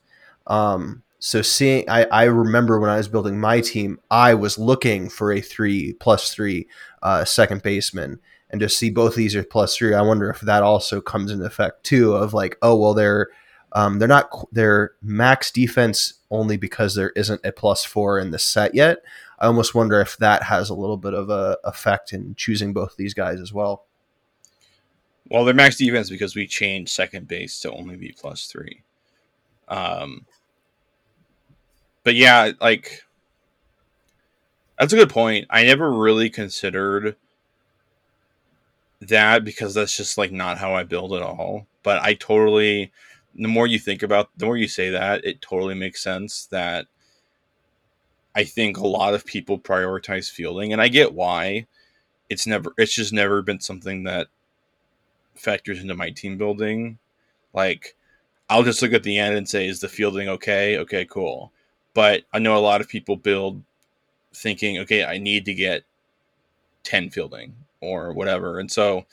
Um, 0.47 1.03
so 1.19 1.41
seeing, 1.41 1.89
I, 1.89 2.05
I 2.05 2.23
remember 2.23 2.79
when 2.79 2.89
I 2.89 2.97
was 2.97 3.07
building 3.07 3.39
my 3.39 3.61
team, 3.61 3.99
I 4.09 4.33
was 4.33 4.57
looking 4.57 5.07
for 5.07 5.31
a 5.31 5.39
three 5.39 5.93
plus 5.93 6.33
three 6.33 6.67
uh, 7.01 7.25
second 7.25 7.61
baseman, 7.61 8.19
and 8.49 8.59
to 8.59 8.67
see 8.67 8.89
both 8.89 9.15
these 9.15 9.35
are 9.35 9.43
plus 9.43 9.77
three, 9.77 9.93
I 9.93 10.01
wonder 10.01 10.29
if 10.29 10.41
that 10.41 10.63
also 10.63 10.99
comes 10.99 11.31
into 11.31 11.45
effect 11.45 11.83
too. 11.83 12.15
Of 12.15 12.33
like, 12.33 12.57
oh 12.61 12.75
well, 12.75 12.93
they're 12.93 13.29
um, 13.71 13.99
they're 13.99 14.07
not 14.07 14.29
they're 14.51 14.93
max 15.01 15.51
defense 15.51 16.15
only 16.31 16.57
because 16.57 16.95
there 16.95 17.11
isn't 17.11 17.45
a 17.45 17.51
plus 17.51 17.85
four 17.85 18.19
in 18.19 18.31
the 18.31 18.39
set 18.39 18.73
yet. 18.73 19.03
I 19.41 19.47
almost 19.47 19.73
wonder 19.73 19.99
if 19.99 20.17
that 20.17 20.43
has 20.43 20.69
a 20.69 20.75
little 20.75 20.97
bit 20.97 21.15
of 21.15 21.31
a 21.31 21.57
effect 21.63 22.13
in 22.13 22.35
choosing 22.35 22.73
both 22.73 22.95
these 22.95 23.15
guys 23.15 23.41
as 23.41 23.51
well. 23.51 23.85
Well, 25.31 25.45
they're 25.45 25.55
max 25.55 25.77
defense 25.77 26.11
because 26.11 26.35
we 26.35 26.45
changed 26.45 26.91
second 26.91 27.27
base 27.27 27.59
to 27.61 27.71
only 27.71 27.95
be 27.95 28.15
plus 28.15 28.45
three. 28.45 28.83
Um, 29.67 30.27
but 32.03 32.13
yeah, 32.13 32.51
like 32.61 33.03
that's 34.77 34.93
a 34.93 34.97
good 34.97 35.09
point. 35.09 35.47
I 35.49 35.63
never 35.63 35.91
really 35.91 36.29
considered 36.29 37.15
that 38.99 39.43
because 39.43 39.73
that's 39.73 39.97
just 39.97 40.19
like 40.19 40.31
not 40.31 40.59
how 40.59 40.75
I 40.75 40.83
build 40.83 41.13
at 41.13 41.23
all. 41.23 41.65
But 41.81 41.99
I 42.03 42.13
totally, 42.13 42.91
the 43.33 43.47
more 43.47 43.65
you 43.65 43.79
think 43.79 44.03
about, 44.03 44.29
the 44.37 44.45
more 44.45 44.57
you 44.57 44.67
say 44.67 44.91
that, 44.91 45.25
it 45.25 45.41
totally 45.41 45.73
makes 45.73 46.03
sense 46.03 46.45
that 46.51 46.85
I 48.35 48.43
think 48.43 48.77
a 48.77 48.87
lot 48.87 49.13
of 49.13 49.25
people 49.25 49.59
prioritize 49.59 50.29
fielding, 50.29 50.71
and 50.71 50.81
I 50.81 50.87
get 50.87 51.13
why. 51.13 51.67
It's 52.29 52.47
never, 52.47 52.73
it's 52.77 52.93
just 52.93 53.11
never 53.11 53.41
been 53.41 53.59
something 53.59 54.03
that 54.03 54.27
factors 55.35 55.81
into 55.81 55.95
my 55.95 56.11
team 56.11 56.37
building. 56.37 56.97
Like, 57.53 57.95
I'll 58.49 58.63
just 58.63 58.81
look 58.81 58.93
at 58.93 59.03
the 59.03 59.17
end 59.17 59.35
and 59.35 59.49
say, 59.49 59.67
is 59.67 59.81
the 59.81 59.89
fielding 59.89 60.29
okay? 60.29 60.77
Okay, 60.77 61.05
cool. 61.05 61.51
But 61.93 62.23
I 62.31 62.39
know 62.39 62.55
a 62.55 62.59
lot 62.59 62.81
of 62.81 62.87
people 62.87 63.17
build 63.17 63.61
thinking, 64.33 64.77
okay, 64.79 65.03
I 65.03 65.17
need 65.17 65.45
to 65.45 65.53
get 65.53 65.83
10 66.83 67.09
fielding 67.09 67.55
or 67.81 68.13
whatever. 68.13 68.59
And 68.59 68.71
so, 68.71 69.05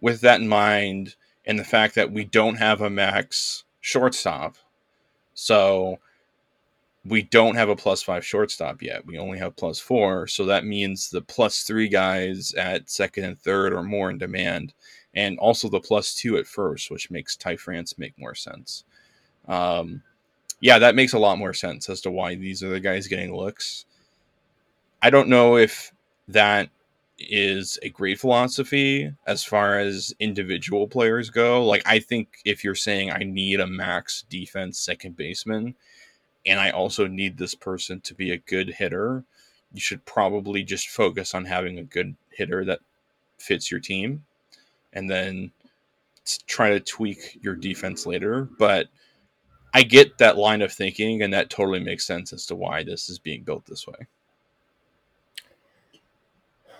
with 0.00 0.20
that 0.22 0.40
in 0.40 0.48
mind, 0.48 1.16
and 1.46 1.58
the 1.58 1.64
fact 1.64 1.94
that 1.94 2.12
we 2.12 2.24
don't 2.24 2.56
have 2.56 2.80
a 2.80 2.90
max 2.90 3.64
shortstop, 3.80 4.56
so 5.34 5.98
we 7.06 7.22
don't 7.22 7.56
have 7.56 7.68
a 7.68 7.76
plus 7.76 8.02
five 8.02 8.24
shortstop 8.24 8.82
yet. 8.82 9.04
We 9.04 9.18
only 9.18 9.38
have 9.38 9.56
plus 9.56 9.78
four. 9.78 10.26
So 10.26 10.46
that 10.46 10.64
means 10.64 11.10
the 11.10 11.20
plus 11.20 11.62
three 11.62 11.88
guys 11.88 12.54
at 12.54 12.88
second 12.88 13.24
and 13.24 13.38
third 13.38 13.74
are 13.74 13.82
more 13.82 14.10
in 14.10 14.18
demand. 14.18 14.72
And 15.14 15.38
also 15.38 15.68
the 15.68 15.80
plus 15.80 16.14
two 16.14 16.38
at 16.38 16.46
first, 16.46 16.90
which 16.90 17.10
makes 17.10 17.36
Ty 17.36 17.56
France 17.56 17.98
make 17.98 18.18
more 18.18 18.34
sense. 18.34 18.84
Um, 19.46 20.02
yeah, 20.60 20.78
that 20.78 20.94
makes 20.94 21.12
a 21.12 21.18
lot 21.18 21.38
more 21.38 21.52
sense 21.52 21.90
as 21.90 22.00
to 22.02 22.10
why 22.10 22.36
these 22.36 22.62
are 22.62 22.70
the 22.70 22.80
guys 22.80 23.06
getting 23.06 23.36
looks. 23.36 23.84
I 25.02 25.10
don't 25.10 25.28
know 25.28 25.58
if 25.58 25.92
that 26.28 26.70
is 27.18 27.78
a 27.82 27.90
great 27.90 28.18
philosophy 28.18 29.12
as 29.26 29.44
far 29.44 29.78
as 29.78 30.14
individual 30.18 30.88
players 30.88 31.28
go. 31.28 31.64
Like 31.64 31.82
I 31.84 31.98
think 31.98 32.38
if 32.46 32.64
you're 32.64 32.74
saying 32.74 33.10
I 33.10 33.18
need 33.18 33.60
a 33.60 33.66
max 33.66 34.24
defense 34.30 34.78
second 34.78 35.16
baseman 35.16 35.74
and 36.46 36.60
I 36.60 36.70
also 36.70 37.06
need 37.06 37.38
this 37.38 37.54
person 37.54 38.00
to 38.02 38.14
be 38.14 38.30
a 38.30 38.38
good 38.38 38.68
hitter, 38.70 39.24
you 39.72 39.80
should 39.80 40.04
probably 40.04 40.62
just 40.62 40.88
focus 40.88 41.34
on 41.34 41.44
having 41.44 41.78
a 41.78 41.84
good 41.84 42.14
hitter 42.30 42.64
that 42.64 42.80
fits 43.38 43.70
your 43.70 43.80
team 43.80 44.24
and 44.92 45.10
then 45.10 45.50
try 46.46 46.70
to 46.70 46.80
tweak 46.80 47.38
your 47.42 47.54
defense 47.54 48.06
later, 48.06 48.48
but 48.58 48.88
I 49.72 49.82
get 49.82 50.18
that 50.18 50.38
line 50.38 50.62
of 50.62 50.72
thinking 50.72 51.22
and 51.22 51.32
that 51.32 51.50
totally 51.50 51.80
makes 51.80 52.06
sense 52.06 52.32
as 52.32 52.46
to 52.46 52.54
why 52.54 52.84
this 52.84 53.10
is 53.10 53.18
being 53.18 53.42
built 53.42 53.66
this 53.66 53.86
way 53.86 54.06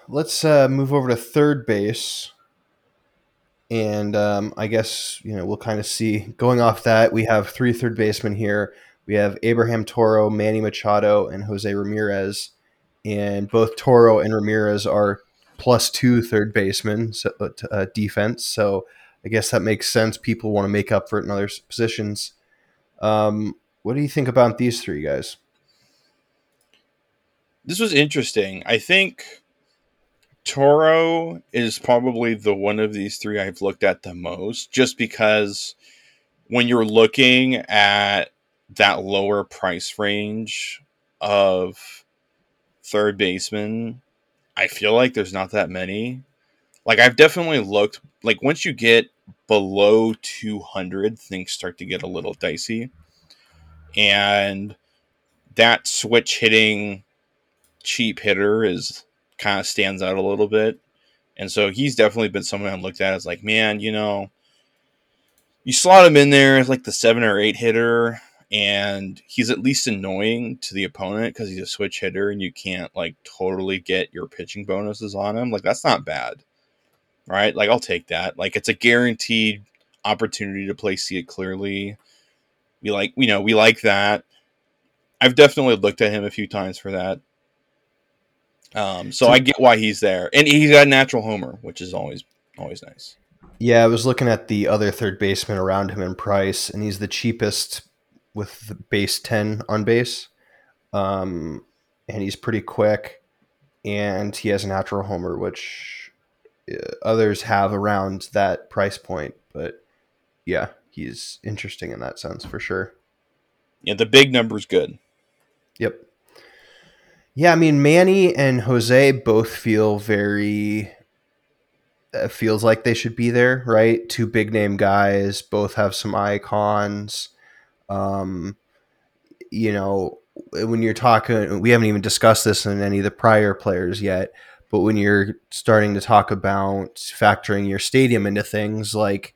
let's 0.09 0.44
uh, 0.44 0.68
move 0.68 0.92
over 0.92 1.09
to 1.09 1.16
third 1.16 1.66
base. 1.66 2.33
And 3.71 4.14
um, 4.14 4.54
I 4.56 4.66
guess, 4.66 5.21
you 5.25 5.35
know, 5.35 5.44
we'll 5.44 5.56
kind 5.56 5.80
of 5.80 5.87
see. 5.87 6.21
Going 6.37 6.61
off 6.61 6.85
that, 6.85 7.12
we 7.12 7.25
have 7.25 7.49
three 7.49 7.73
third 7.73 7.97
basemen 7.97 8.35
here. 8.35 8.75
We 9.06 9.14
have 9.14 9.38
Abraham 9.42 9.84
Toro, 9.84 10.30
Manny 10.30 10.61
Machado, 10.61 11.26
and 11.28 11.44
Jose 11.44 11.73
Ramirez. 11.73 12.50
And 13.04 13.50
both 13.50 13.76
Toro 13.76 14.18
and 14.18 14.34
Ramirez 14.34 14.87
are 14.87 15.20
plus 15.58 15.90
two 15.90 16.23
third 16.23 16.52
basemen 16.52 17.12
so, 17.12 17.30
uh, 17.38 17.49
uh 17.70 17.87
defense. 17.94 18.46
So 18.46 18.87
I 19.25 19.28
guess 19.28 19.50
that 19.50 19.62
makes 19.62 19.88
sense. 19.88 20.16
People 20.16 20.52
want 20.52 20.64
to 20.64 20.70
make 20.70 20.90
up 20.90 21.08
for 21.08 21.18
it 21.18 21.25
in 21.25 21.30
other 21.30 21.49
positions. 21.68 22.32
Um, 23.00 23.54
what 23.82 23.94
do 23.94 24.02
you 24.02 24.08
think 24.08 24.28
about 24.28 24.58
these 24.58 24.82
three 24.82 25.02
guys? 25.02 25.37
This 27.64 27.80
was 27.80 27.94
interesting. 27.94 28.62
I 28.66 28.78
think 28.78 29.42
Toro 30.44 31.42
is 31.52 31.78
probably 31.78 32.34
the 32.34 32.54
one 32.54 32.78
of 32.78 32.92
these 32.92 33.16
three 33.16 33.40
I've 33.40 33.62
looked 33.62 33.82
at 33.82 34.02
the 34.02 34.14
most, 34.14 34.70
just 34.70 34.99
because 34.99 35.75
when 36.49 36.68
you're 36.68 36.84
looking 36.84 37.56
at 37.56 38.30
that 38.71 39.02
lower 39.02 39.44
price 39.44 39.99
range 39.99 40.83
of 41.21 42.04
third 42.83 43.16
baseman, 43.16 44.02
I 44.56 44.68
feel 44.68 44.94
like 44.94 45.14
there's 45.14 45.33
not 45.33 45.50
that 45.50 45.71
many. 45.71 46.23
Like 46.85 46.99
I've 46.99 47.16
definitely 47.16 47.61
looked 47.61 48.00
like 48.23 48.42
once 48.42 48.64
you 48.64 48.73
get 48.73 49.09
below 49.47 50.14
200, 50.23 51.18
things 51.18 51.52
start 51.52 51.78
to 51.78 51.85
get 51.85 52.02
a 52.02 52.09
little 52.09 52.35
dicey. 52.35 52.90
And 53.97 54.76
that 55.54 55.87
switch 55.87 56.40
hitting 56.40 57.04
cheap 57.83 58.21
hitter 58.21 58.64
is 58.64 59.04
kind 59.38 59.61
of 59.61 59.66
stands 59.66 60.02
out 60.02 60.16
a 60.16 60.23
little 60.23 60.49
bit. 60.49 60.78
And 61.37 61.50
so 61.50 61.71
he's 61.71 61.97
definitely 61.97 62.28
been 62.28 62.42
someone 62.42 62.73
I 62.73 62.76
looked 62.76 63.00
at 63.00 63.14
as 63.14 63.26
like, 63.26 63.42
man, 63.42 63.80
you 63.80 63.92
know, 63.92 64.30
you 65.64 65.73
slot 65.73 66.06
him 66.06 66.16
in 66.16 66.30
there 66.30 66.59
as 66.59 66.68
like 66.68 66.85
the 66.85 66.92
seven 66.92 67.23
or 67.23 67.38
eight 67.38 67.56
hitter, 67.56 68.21
and 68.54 69.20
he's 69.26 69.50
at 69.50 69.58
least 69.58 69.88
annoying 69.88 70.58
to 70.58 70.75
the 70.75 70.84
opponent 70.84 71.34
because 71.34 71.49
he's 71.49 71.58
a 71.58 71.66
switch 71.66 71.99
hitter 71.99 72.30
and 72.30 72.40
you 72.40 72.52
can't 72.52 72.94
like 72.94 73.16
totally 73.25 73.80
get 73.80 74.14
your 74.14 74.28
pitching 74.28 74.64
bonuses 74.64 75.12
on 75.12 75.37
him. 75.37 75.50
Like 75.50 75.62
that's 75.62 75.82
not 75.82 76.04
bad. 76.04 76.44
Right? 77.26 77.54
Like 77.54 77.68
I'll 77.68 77.80
take 77.80 78.06
that. 78.06 78.38
Like 78.38 78.54
it's 78.54 78.68
a 78.68 78.75
guaranteed 78.75 79.64
opportunity 80.04 80.68
to 80.68 80.75
play 80.75 80.94
see 80.94 81.18
it 81.18 81.26
clearly. 81.26 81.96
We 82.80 82.92
like 82.92 83.12
you 83.16 83.26
know, 83.26 83.40
we 83.40 83.54
like 83.54 83.80
that. 83.80 84.25
I've 85.20 85.34
definitely 85.34 85.76
looked 85.76 86.00
at 86.00 86.12
him 86.12 86.23
a 86.23 86.30
few 86.30 86.46
times 86.46 86.78
for 86.78 86.92
that. 86.92 87.20
Um, 88.76 89.12
so, 89.12 89.28
I 89.28 89.38
get 89.38 89.61
why 89.61 89.76
he's 89.76 90.00
there, 90.00 90.28
and 90.34 90.49
he's 90.49 90.73
got 90.73 90.88
a 90.88 90.90
natural 90.90 91.23
homer, 91.23 91.61
which 91.62 91.80
is 91.80 91.94
always 91.94 92.25
always 92.58 92.82
nice. 92.82 93.16
Yeah, 93.61 93.84
I 93.84 93.87
was 93.87 94.04
looking 94.04 94.26
at 94.26 94.49
the 94.49 94.66
other 94.66 94.90
third 94.90 95.20
baseman 95.20 95.58
around 95.58 95.92
him 95.92 96.02
in 96.02 96.16
price, 96.16 96.70
and 96.70 96.83
he's 96.83 96.98
the 96.98 97.07
cheapest 97.07 97.83
with 98.35 98.68
the 98.68 98.75
base 98.75 99.18
ten 99.20 99.62
on 99.68 99.85
base, 99.85 100.29
um, 100.92 101.64
and 102.09 102.23
he's 102.23 102.37
pretty 102.37 102.61
quick, 102.61 103.23
and 103.85 104.35
he 104.35 104.51
has 104.51 104.64
a 104.64 104.68
natural 104.68 105.05
homer, 105.05 105.38
which 105.38 106.12
uh, 106.70 106.77
others 107.03 107.42
have 107.42 107.73
around 107.73 108.29
that 108.33 108.70
price 108.70 108.99
point. 108.99 109.35
But 109.53 109.85
yeah, 110.44 110.68
he's 110.90 111.38
interesting 111.42 111.90
in 111.92 112.01
that 112.01 112.18
sense 112.18 112.44
for 112.44 112.59
sure. 112.59 112.94
Yeah, 113.83 113.94
the 113.94 114.07
big 114.07 114.33
number's 114.33 114.66
good. 114.66 114.99
Yep. 115.79 116.01
Yeah, 117.35 117.53
I 117.53 117.57
mean 117.57 117.83
Manny 117.83 118.35
and 118.35 118.62
Jose 118.62 119.12
both 119.12 119.55
feel 119.55 119.99
very 119.99 120.92
uh, 122.14 122.29
feels 122.29 122.62
like 122.62 122.85
they 122.85 122.94
should 122.94 123.16
be 123.16 123.31
there, 123.31 123.64
right? 123.66 124.09
Two 124.09 124.27
big 124.27 124.53
name 124.53 124.77
guys, 124.77 125.42
both 125.42 125.75
have 125.75 125.94
some 125.94 126.14
icons. 126.14 127.31
Um, 127.88 128.57
you 129.51 129.73
know, 129.73 130.18
when 130.53 130.83
you're 130.83 130.94
talking, 130.94 131.61
we 131.61 131.70
haven't 131.70 131.87
even 131.87 132.01
discussed 132.01 132.44
this 132.44 132.66
in 132.66 132.81
any 132.81 132.99
of 132.99 133.05
the 133.05 133.11
prior 133.11 133.55
players 133.55 134.03
yet, 134.03 134.33
but 134.70 134.81
when 134.81 134.97
you're 134.97 135.37
starting 135.51 135.94
to 135.94 136.01
talk 136.01 136.31
about 136.31 136.97
factoring 136.97 137.68
your 137.68 137.79
stadium 137.79 138.27
into 138.27 138.42
things 138.42 138.94
like, 138.94 139.35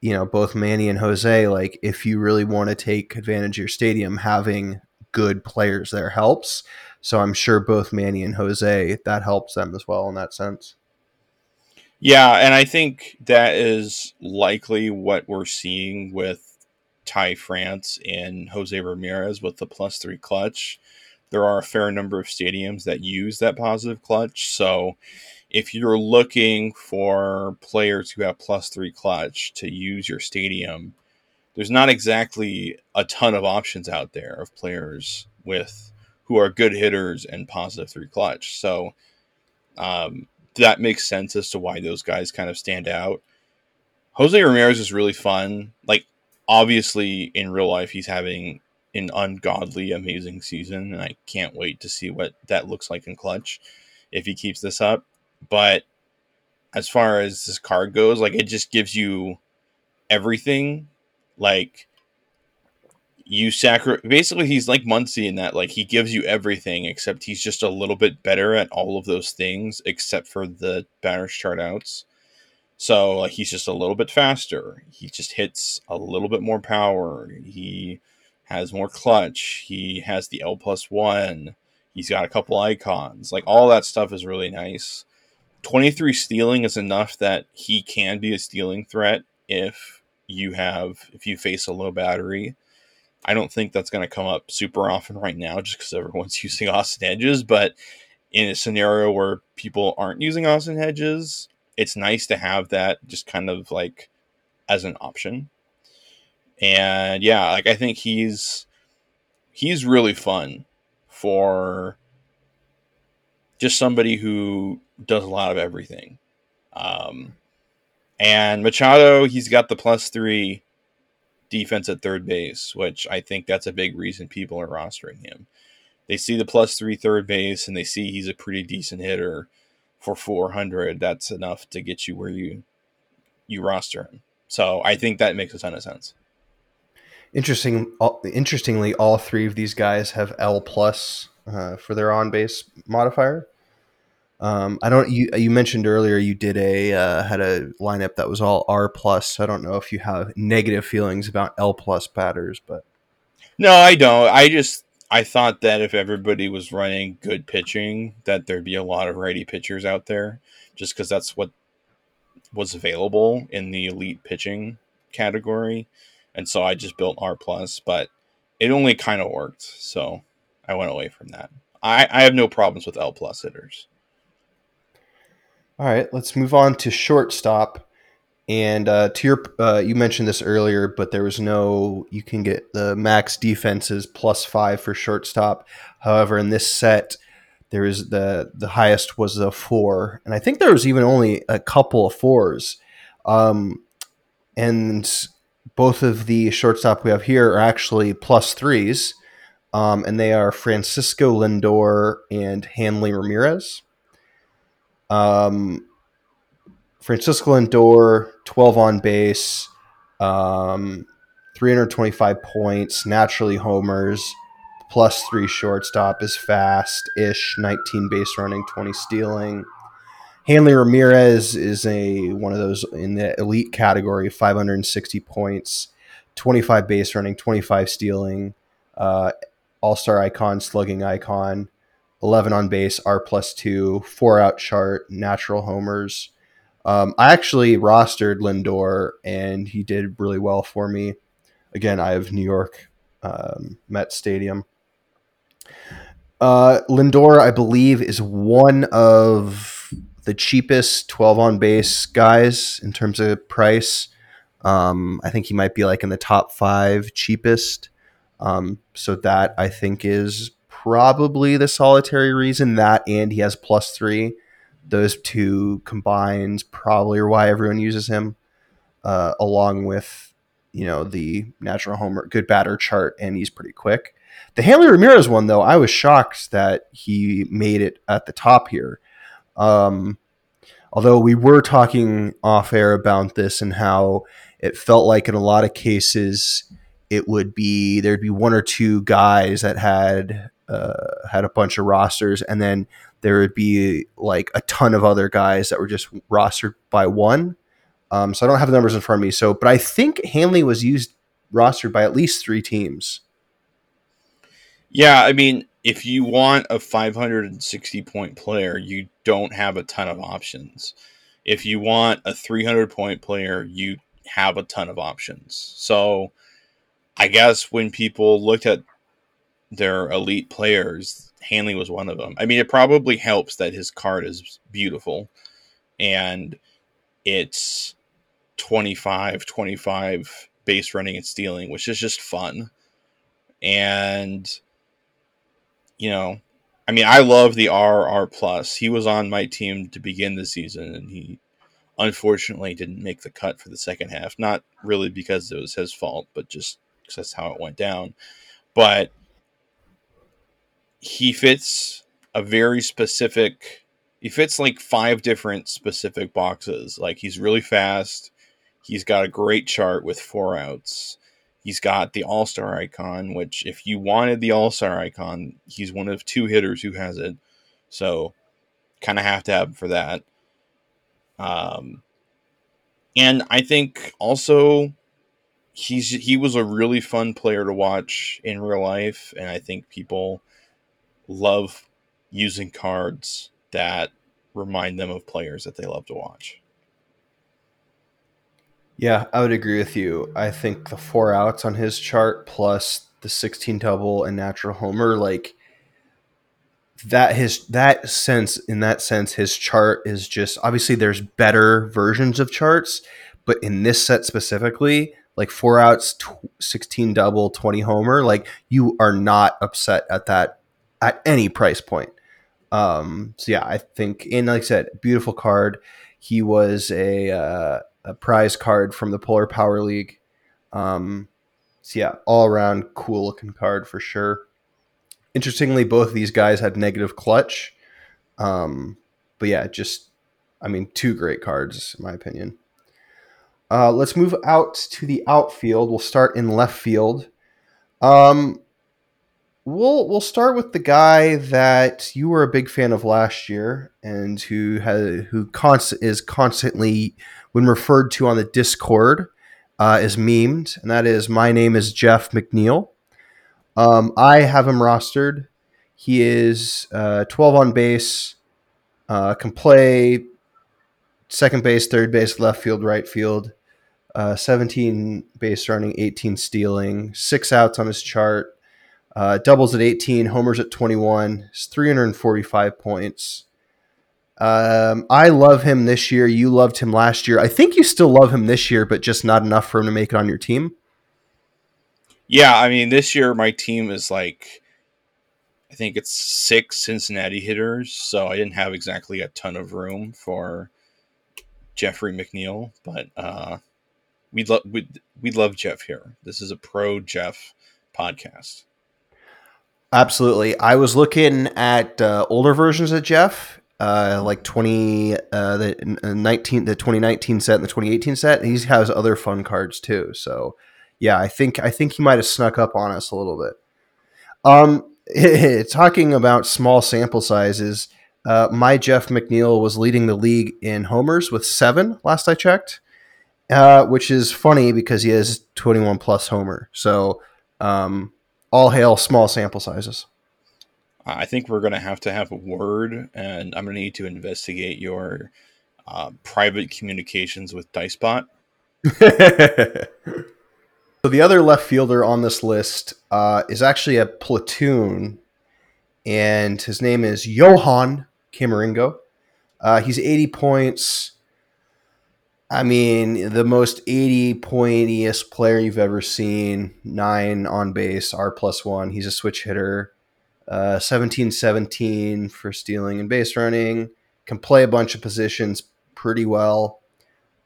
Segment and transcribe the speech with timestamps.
[0.00, 3.62] you know, both Manny and Jose, like if you really want to take advantage of
[3.62, 4.80] your stadium, having
[5.12, 6.62] good players there helps.
[7.00, 10.76] So I'm sure both Manny and Jose that helps them as well in that sense.
[11.98, 16.49] Yeah, and I think that is likely what we're seeing with
[17.10, 20.78] Ty France and Jose Ramirez with the plus three clutch.
[21.30, 24.54] There are a fair number of stadiums that use that positive clutch.
[24.54, 24.92] So
[25.50, 30.94] if you're looking for players who have plus three clutch to use your stadium,
[31.54, 35.90] there's not exactly a ton of options out there of players with
[36.24, 38.60] who are good hitters and positive three clutch.
[38.60, 38.92] So
[39.76, 43.20] um, that makes sense as to why those guys kind of stand out.
[44.12, 45.72] Jose Ramirez is really fun.
[45.86, 46.04] Like,
[46.50, 48.60] obviously, in real life, he's having
[48.92, 53.14] an ungodly amazing season, and I can't wait to see what that looks like in
[53.14, 53.60] clutch
[54.10, 55.06] if he keeps this up.
[55.48, 55.84] But
[56.74, 59.38] as far as this card goes, like, it just gives you
[60.10, 60.88] everything.
[61.38, 61.86] Like,
[63.24, 67.40] you sacrifice basically he's like Muncy in that like he gives you everything except he's
[67.40, 71.60] just a little bit better at all of those things except for the batters chart
[71.60, 72.06] outs.
[72.80, 74.84] So like he's just a little bit faster.
[74.90, 77.28] He just hits a little bit more power.
[77.44, 78.00] He
[78.44, 79.64] has more clutch.
[79.66, 81.56] He has the L plus one.
[81.92, 83.32] He's got a couple icons.
[83.32, 85.04] Like all that stuff is really nice.
[85.60, 91.26] 23 stealing is enough that he can be a stealing threat if you have if
[91.26, 92.56] you face a low battery
[93.26, 96.42] I don't think that's going to come up super often right now just because everyone's
[96.42, 97.42] using Austin Hedges.
[97.42, 97.74] But
[98.32, 103.26] in a scenario where people aren't using Austin Hedges, it's nice to have that just
[103.26, 104.08] kind of like
[104.68, 105.48] as an option.
[106.60, 108.66] And yeah, like I think he's
[109.52, 110.66] he's really fun
[111.08, 111.96] for
[113.58, 116.18] just somebody who does a lot of everything.
[116.72, 117.34] Um,
[118.18, 120.62] and Machado, he's got the plus three
[121.50, 125.46] defense at third base, which I think that's a big reason people are rostering him.
[126.08, 129.48] they see the plus three third base and they see he's a pretty decent hitter
[130.00, 132.62] for 400, that's enough to get you where you
[133.46, 134.22] you roster him.
[134.48, 136.14] So I think that makes a ton of sense.
[137.32, 137.92] Interesting.
[138.24, 143.46] Interestingly, all three of these guys have L plus uh, for their on base modifier.
[144.40, 145.10] Um, I don't.
[145.10, 148.88] You you mentioned earlier you did a uh, had a lineup that was all R
[148.88, 149.38] plus.
[149.38, 152.84] I don't know if you have negative feelings about L plus batters, but
[153.58, 154.28] no, I don't.
[154.28, 158.82] I just I thought that if everybody was running good pitching, that there'd be a
[158.82, 160.40] lot of righty pitchers out there,
[160.76, 161.50] just because that's what
[162.54, 164.78] was available in the elite pitching
[165.12, 165.88] category,
[166.34, 168.08] and so I just built R plus, but
[168.60, 170.22] it only kind of worked, so
[170.68, 171.50] I went away from that.
[171.82, 173.88] I, I have no problems with L plus hitters.
[175.78, 177.88] All right, let's move on to shortstop.
[178.48, 182.06] And uh, to your, uh, you mentioned this earlier, but there was no.
[182.10, 185.68] You can get the max defenses plus five for shortstop.
[186.00, 187.16] However, in this set,
[187.70, 191.42] there is the the highest was a four, and I think there was even only
[191.48, 192.78] a couple of fours.
[193.24, 193.84] Um,
[194.56, 195.08] and
[195.76, 199.14] both of the shortstop we have here are actually plus threes,
[199.72, 203.82] um, and they are Francisco Lindor and Hanley Ramirez.
[205.08, 205.86] Um,
[207.00, 209.68] Francisco Lindor, 12 on base,
[210.20, 211.06] um,
[211.56, 214.22] 325 points, naturally homers,
[214.90, 219.64] plus three shortstop, is fast ish, 19 base running, 20 stealing.
[220.46, 225.88] Hanley Ramirez is a one of those in the elite category, 560 points,
[226.34, 228.54] 25 base running, 25 stealing,
[228.96, 229.32] uh,
[229.80, 231.68] all star icon, slugging icon.
[232.22, 236.30] 11 on base, R plus two, four out chart, natural homers.
[236.90, 241.14] Um, I actually rostered Lindor and he did really well for me.
[241.72, 242.90] Again, I have New York
[243.22, 244.64] um, Met Stadium.
[246.40, 253.20] Uh, Lindor, I believe, is one of the cheapest 12 on base guys in terms
[253.20, 254.08] of price.
[254.62, 257.88] Um, I think he might be like in the top five cheapest.
[258.40, 263.96] Um, so that I think is probably the solitary reason that and he has plus
[263.96, 264.34] three.
[264.90, 268.36] Those two combined probably are why everyone uses him,
[269.04, 270.34] uh, along with
[270.72, 274.14] you know the natural homer good batter chart, and he's pretty quick.
[274.54, 278.68] The Hanley Ramirez one though, I was shocked that he made it at the top
[278.68, 279.00] here.
[279.56, 280.18] Um,
[280.92, 284.24] although we were talking off air about this and how
[284.58, 286.64] it felt like in a lot of cases
[287.10, 291.78] it would be there'd be one or two guys that had uh, had a bunch
[291.78, 292.86] of rosters, and then
[293.22, 297.56] there would be like a ton of other guys that were just rostered by one.
[298.10, 299.30] Um, so I don't have the numbers in front of me.
[299.30, 301.14] So, but I think Hanley was used
[301.52, 303.20] rostered by at least three teams.
[304.90, 310.08] Yeah, I mean, if you want a 560 point player, you don't have a ton
[310.08, 310.94] of options.
[311.44, 315.74] If you want a 300 point player, you have a ton of options.
[315.76, 316.32] So,
[317.16, 318.82] I guess when people looked at
[319.70, 322.34] their elite players, Hanley was one of them.
[322.38, 325.28] I mean, it probably helps that his card is beautiful
[325.98, 326.58] and
[327.24, 327.94] it's
[328.56, 332.70] 25 25 base running and stealing, which is just fun.
[333.62, 334.50] And
[335.98, 336.40] you know,
[336.88, 338.76] I mean, I love the RR plus.
[338.76, 341.38] He was on my team to begin the season and he
[341.98, 344.38] unfortunately didn't make the cut for the second half.
[344.38, 348.14] Not really because it was his fault, but just because that's how it went down.
[348.74, 349.12] But
[351.00, 353.84] he fits a very specific
[354.20, 356.98] he fits like five different specific boxes.
[356.98, 358.32] Like he's really fast.
[358.82, 361.16] He's got a great chart with four outs.
[361.64, 366.24] He's got the all-star icon which if you wanted the all-star icon he's one of
[366.24, 367.36] two hitters who has it.
[367.88, 368.34] So
[369.00, 370.24] kind of have to have for that.
[371.38, 372.02] Um
[373.16, 374.92] and i think also
[375.72, 379.88] he's he was a really fun player to watch in real life and i think
[379.88, 380.42] people
[381.30, 381.88] love
[382.30, 384.10] using cards that
[384.52, 386.60] remind them of players that they love to watch.
[388.96, 390.30] Yeah, I would agree with you.
[390.36, 395.16] I think the four outs on his chart plus the 16 double and natural homer
[395.16, 395.54] like
[397.06, 402.38] that his that sense in that sense his chart is just obviously there's better versions
[402.38, 403.00] of charts,
[403.46, 406.14] but in this set specifically, like four outs,
[406.60, 410.59] 16 double, 20 homer, like you are not upset at that
[411.02, 412.10] at any price point.
[412.72, 415.78] Um, so yeah, I think, and like I said, beautiful card.
[416.18, 420.18] He was a, uh, a prize card from the Polar Power League.
[420.72, 421.28] Um,
[421.82, 424.46] so yeah, all around cool looking card for sure.
[425.34, 427.74] interestingly, both of these guys had negative clutch.
[428.38, 428.96] Um,
[429.38, 430.10] but yeah, just
[430.62, 432.56] I mean, two great cards in my opinion.
[433.70, 435.90] Uh, let's move out to the outfield.
[435.90, 437.28] We'll start in left field.
[438.02, 438.60] Um,
[439.64, 443.92] we'll we'll start with the guy that you were a big fan of last year,
[444.02, 445.50] and who has who
[446.00, 447.14] is constantly
[447.52, 449.28] when referred to on the Discord
[449.78, 452.88] uh, is memed, and that is my name is Jeff McNeil.
[453.76, 455.46] Um, I have him rostered.
[455.94, 458.36] He is uh, 12 on base,
[459.08, 460.24] uh, can play
[461.28, 463.52] second base, third base, left field, right field.
[464.14, 468.58] Uh, 17 base running, 18 stealing, six outs on his chart,
[469.16, 473.44] uh, doubles at 18, homers at 21, 345 points.
[474.38, 476.26] Um, I love him this year.
[476.26, 477.38] You loved him last year.
[477.38, 479.92] I think you still love him this year, but just not enough for him to
[479.92, 480.74] make it on your team.
[482.26, 484.62] Yeah, I mean, this year my team is like,
[485.70, 490.12] I think it's six Cincinnati hitters, so I didn't have exactly a ton of room
[490.12, 490.70] for
[491.74, 493.58] Jeffrey McNeil, but uh,
[494.32, 494.88] we love we
[495.20, 496.16] we love Jeff here.
[496.22, 497.54] This is a pro Jeff
[497.98, 498.64] podcast.
[499.92, 500.58] Absolutely.
[500.58, 506.14] I was looking at uh, older versions of Jeff, uh, like twenty uh, the uh,
[506.14, 508.44] nineteen the twenty nineteen set and the twenty eighteen set.
[508.44, 510.12] He has other fun cards too.
[510.14, 510.56] So
[511.00, 513.54] yeah, I think I think he might have snuck up on us a little bit.
[514.44, 517.88] Um, talking about small sample sizes,
[518.24, 522.80] uh, my Jeff McNeil was leading the league in homers with seven last I checked,
[523.50, 526.68] uh, which is funny because he has 21 plus homer.
[526.72, 527.22] So
[527.60, 528.12] um,
[528.50, 530.06] all hail small sample sizes.
[531.06, 533.94] I think we're going to have to have a word, and I'm going to need
[533.96, 535.30] to investigate your
[535.86, 538.26] uh, private communications with Dicebot.
[538.84, 539.86] so
[541.08, 545.18] the other left fielder on this list uh, is actually a platoon,
[546.04, 548.96] and his name is Johan Camaringo.
[549.60, 551.12] Uh, he's 80 points.
[552.50, 556.74] I mean, the most 80 pointiest player you've ever seen.
[556.82, 558.90] Nine on base, R plus one.
[558.90, 559.92] He's a switch hitter.
[560.48, 563.90] Uh, 17 17 for stealing and base running.
[564.26, 565.62] Can play a bunch of positions
[565.94, 566.80] pretty well.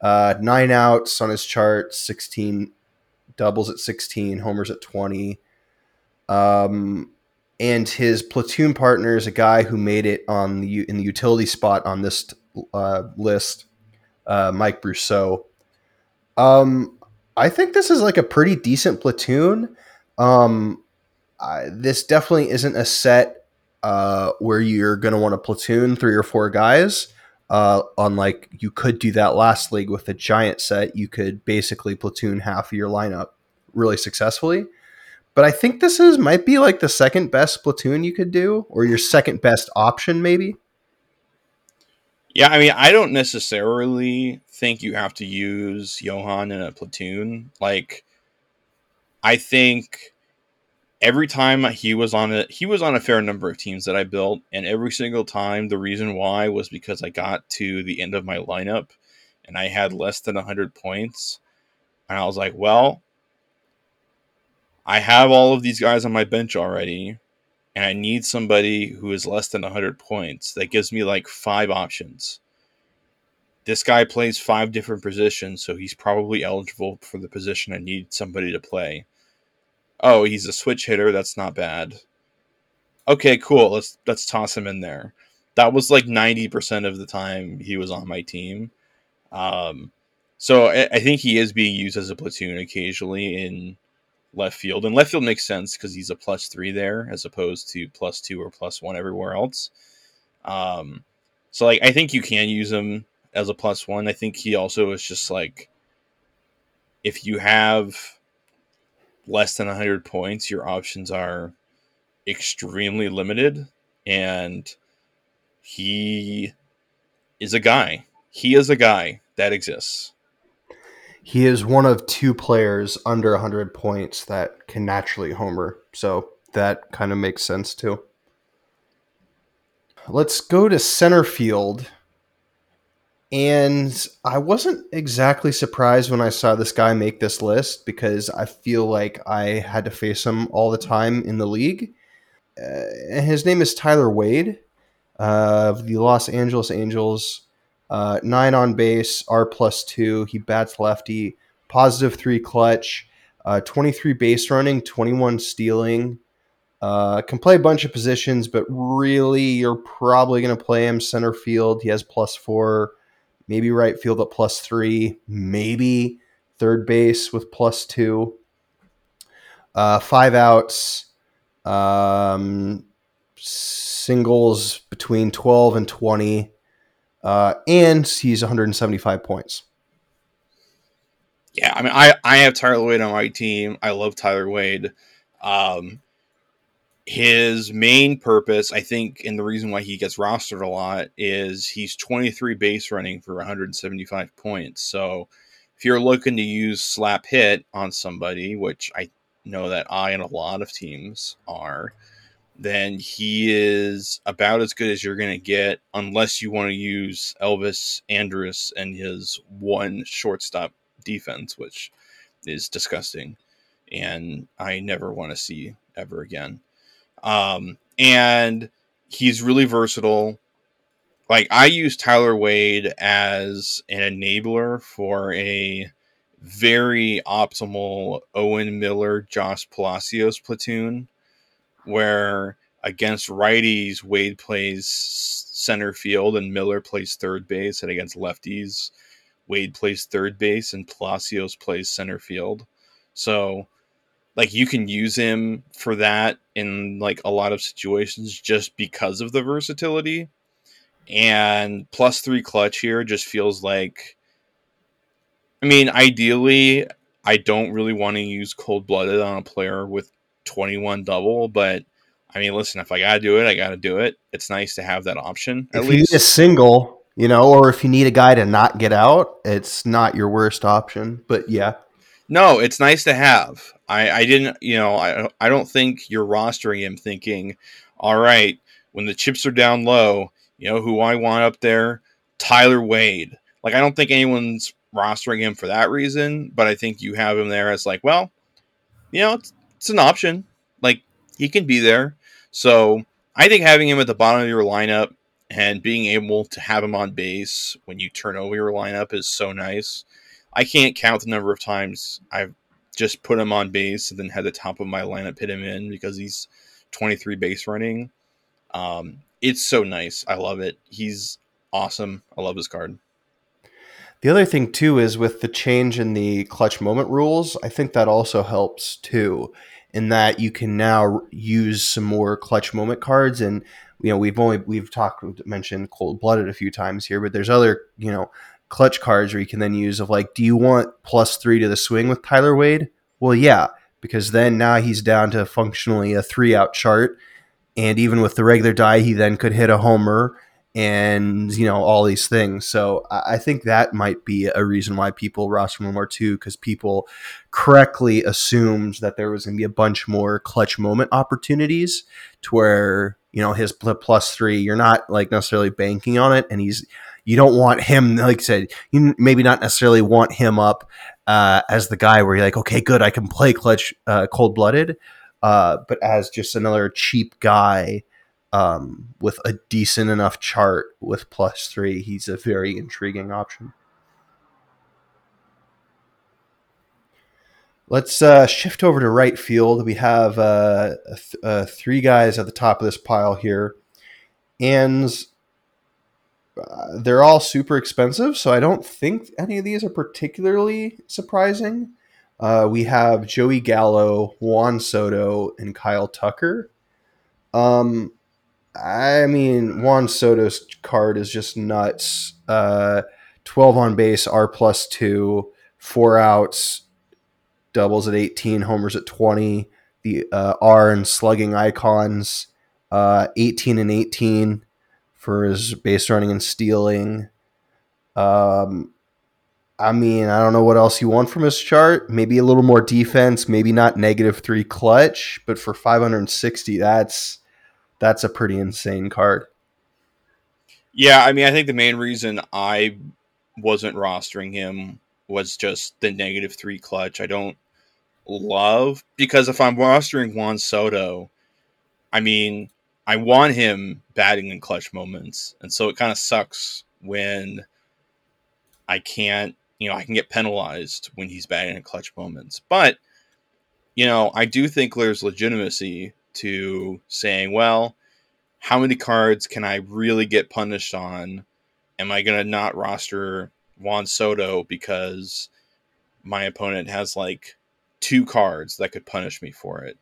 [0.01, 2.71] Uh, nine outs on his chart, 16
[3.37, 5.39] doubles at 16, homers at 20.
[6.27, 7.11] Um,
[7.59, 11.45] and his platoon partner is a guy who made it on the in the utility
[11.45, 12.33] spot on this
[12.73, 13.65] uh, list,
[14.27, 15.45] uh, Mike Brosseau.
[16.37, 16.97] Um,
[17.37, 19.75] I think this is like a pretty decent platoon.
[20.17, 20.83] Um,
[21.39, 23.45] I, this definitely isn't a set
[23.83, 27.09] uh, where you're going to want to platoon three or four guys.
[27.49, 31.93] Uh, unlike you could do that last league with a giant set, you could basically
[31.93, 33.29] platoon half of your lineup
[33.73, 34.65] really successfully.
[35.35, 38.65] But I think this is might be like the second best platoon you could do,
[38.69, 40.55] or your second best option, maybe.
[42.35, 47.51] Yeah, I mean, I don't necessarily think you have to use Johan in a platoon.
[47.61, 48.03] Like,
[49.23, 50.13] I think
[51.01, 53.95] every time he was on it, he was on a fair number of teams that
[53.95, 58.01] I built, and every single time the reason why was because I got to the
[58.01, 58.89] end of my lineup
[59.45, 61.39] and I had less than 100 points.
[62.09, 63.03] And I was like, well,
[64.85, 67.19] I have all of these guys on my bench already,
[67.75, 70.53] and I need somebody who is less than 100 points.
[70.53, 72.39] That gives me like five options.
[73.65, 78.13] This guy plays five different positions, so he's probably eligible for the position I need
[78.13, 79.05] somebody to play.
[79.99, 81.11] Oh, he's a switch hitter.
[81.11, 81.95] That's not bad.
[83.07, 83.71] Okay, cool.
[83.71, 85.13] Let's let's toss him in there.
[85.55, 88.71] That was like 90% of the time he was on my team.
[89.31, 89.91] Um,
[90.37, 93.77] so I, I think he is being used as a platoon occasionally in
[94.35, 94.85] left field.
[94.85, 98.21] And left field makes sense because he's a plus three there as opposed to plus
[98.21, 99.69] two or plus one everywhere else.
[100.43, 101.03] Um,
[101.51, 104.07] so like I think you can use him as a plus one.
[104.07, 105.69] I think he also is just like
[107.03, 107.95] if you have
[109.27, 111.53] less than 100 points, your options are
[112.27, 113.67] extremely limited
[114.05, 114.75] and
[115.61, 116.53] he
[117.39, 118.05] is a guy.
[118.29, 120.13] He is a guy that exists
[121.27, 125.79] he is one of two players under 100 points that can naturally homer.
[125.91, 128.03] So that kind of makes sense too.
[130.07, 131.89] Let's go to center field.
[133.31, 138.45] And I wasn't exactly surprised when I saw this guy make this list because I
[138.45, 141.95] feel like I had to face him all the time in the league.
[142.55, 144.59] Uh, his name is Tyler Wade
[145.15, 147.44] of the Los Angeles Angels.
[147.89, 150.25] Uh, nine on base, R plus two.
[150.25, 151.37] He bats lefty.
[151.67, 153.07] Positive three clutch.
[153.43, 156.17] Uh, 23 base running, 21 stealing.
[156.81, 160.99] Uh, can play a bunch of positions, but really, you're probably going to play him
[160.99, 161.81] center field.
[161.81, 162.91] He has plus four,
[163.47, 166.19] maybe right field at plus three, maybe
[166.57, 168.35] third base with plus two.
[169.73, 171.07] Uh, five outs,
[171.65, 172.85] um,
[173.35, 176.51] singles between 12 and 20,
[177.25, 179.63] uh, and he's 175 points.
[181.53, 183.77] Yeah, I mean, I, I have Tyler Wade on my team.
[183.81, 184.91] I love Tyler Wade.
[185.41, 186.01] Um,
[187.07, 191.67] his main purpose, I think, and the reason why he gets rostered a lot is
[191.67, 194.83] he's 23 base running for 175 points.
[194.83, 195.27] So
[195.77, 199.09] if you're looking to use slap hit on somebody, which I
[199.45, 201.93] know that I and a lot of teams are,
[202.57, 206.75] then he is about as good as you're going to get unless you want to
[206.75, 210.71] use Elvis Andrus and his one shortstop
[211.03, 211.91] defense, which
[212.45, 213.35] is disgusting.
[213.91, 216.61] And I never want to see ever again.
[217.23, 218.69] Um, and
[219.09, 220.39] he's really versatile.
[221.29, 225.91] Like I use Tyler Wade as an enabler for a
[226.41, 231.07] very optimal Owen Miller, Josh Palacios platoon,
[231.85, 238.91] where against righties, Wade plays center field and Miller plays third base, and against lefties,
[239.47, 242.65] Wade plays third base and Palacios plays center field.
[243.13, 243.67] So
[244.35, 249.21] like you can use him for that in like a lot of situations just because
[249.21, 250.29] of the versatility
[251.09, 254.17] and plus three clutch here just feels like
[255.61, 256.85] i mean ideally
[257.23, 260.11] i don't really want to use cold blooded on a player with
[260.45, 261.83] 21 double but
[262.33, 264.83] i mean listen if i gotta do it i gotta do it it's nice to
[264.83, 268.11] have that option at if least a single you know or if you need a
[268.11, 271.73] guy to not get out it's not your worst option but yeah
[272.27, 273.73] no, it's nice to have.
[273.87, 277.57] I, I didn't, you know, I, I don't think you're rostering him thinking,
[277.99, 278.59] all right,
[278.93, 282.01] when the chips are down low, you know who I want up there?
[282.37, 283.37] Tyler Wade.
[283.63, 287.37] Like, I don't think anyone's rostering him for that reason, but I think you have
[287.37, 288.31] him there as like, well,
[289.11, 289.39] you know,
[289.85, 290.45] it's, an option.
[290.81, 291.01] Like,
[291.37, 292.15] he can be there.
[292.51, 293.03] So
[293.35, 295.13] I think having him at the bottom of your lineup
[295.49, 299.27] and being able to have him on base when you turn over your lineup is
[299.27, 300.05] so nice.
[300.53, 302.55] I can't count the number of times I've
[302.95, 305.63] just put him on base and then had the top of my lineup hit him
[305.63, 306.47] in because he's
[306.91, 308.09] 23 base running.
[308.73, 310.25] Um, it's so nice.
[310.27, 310.79] I love it.
[310.89, 311.37] He's
[311.71, 312.23] awesome.
[312.37, 312.97] I love his card.
[314.21, 317.93] The other thing too is with the change in the clutch moment rules, I think
[317.93, 319.53] that also helps too,
[319.95, 323.39] in that you can now use some more clutch moment cards.
[323.39, 323.63] And
[324.01, 327.49] you know, we've only we've talked mentioned cold blooded a few times here, but there's
[327.49, 328.29] other you know
[328.67, 331.69] clutch cards where you can then use of like, do you want plus three to
[331.69, 332.89] the swing with Tyler Wade?
[333.21, 333.67] Well, yeah,
[334.01, 337.17] because then now he's down to functionally a three out chart.
[337.77, 340.37] And even with the regular die, he then could hit a homer
[340.75, 342.67] and, you know, all these things.
[342.67, 347.07] So I think that might be a reason why people roster more too, because people
[347.51, 352.03] correctly assumed that there was going to be a bunch more clutch moment opportunities
[352.41, 356.45] to where, you know, his plus three, you're not like necessarily banking on it.
[356.51, 356.85] And he's,
[357.23, 360.89] you don't want him, like I said, you maybe not necessarily want him up
[361.25, 364.55] uh, as the guy where you're like, okay, good, I can play clutch uh, cold
[364.55, 364.97] blooded,
[365.41, 368.03] uh, but as just another cheap guy
[368.55, 373.73] um, with a decent enough chart with plus three, he's a very intriguing option.
[377.89, 379.85] Let's uh, shift over to right field.
[379.85, 383.75] We have uh, th- uh, three guys at the top of this pile here.
[384.57, 385.11] And
[386.57, 391.89] uh, they're all super expensive, so I don't think any of these are particularly surprising.
[392.39, 396.71] Uh, we have Joey Gallo, Juan Soto, and Kyle Tucker.
[397.53, 398.13] Um,
[398.83, 402.33] I mean, Juan Soto's card is just nuts.
[402.47, 403.03] Uh,
[403.45, 406.83] 12 on base, R plus two, four outs,
[407.73, 409.69] doubles at 18, homers at 20.
[410.03, 412.47] The uh, R and slugging icons,
[412.91, 414.65] uh, 18 and 18
[415.13, 417.29] for his base running and stealing.
[418.15, 418.93] Um,
[419.77, 422.09] I mean, I don't know what else you want from his chart.
[422.09, 427.39] Maybe a little more defense, maybe not negative three clutch, but for 560, that's
[427.99, 429.45] that's a pretty insane card.
[430.93, 432.97] Yeah, I mean, I think the main reason I
[433.57, 437.19] wasn't rostering him was just the negative three clutch.
[437.19, 437.57] I don't
[438.27, 441.29] love because if I'm rostering Juan Soto,
[442.13, 442.69] I mean,
[443.07, 447.65] I want him batting in clutch moments, and so it kind of sucks when
[448.87, 449.55] I can't.
[449.79, 452.97] You know, I can get penalized when he's batting in clutch moments, but
[453.95, 457.95] you know, I do think there's legitimacy to saying, well,
[458.59, 461.45] how many cards can I really get punished on?
[461.99, 465.49] Am I going to not roster Juan Soto because
[466.23, 467.57] my opponent has like
[467.99, 469.97] two cards that could punish me for it?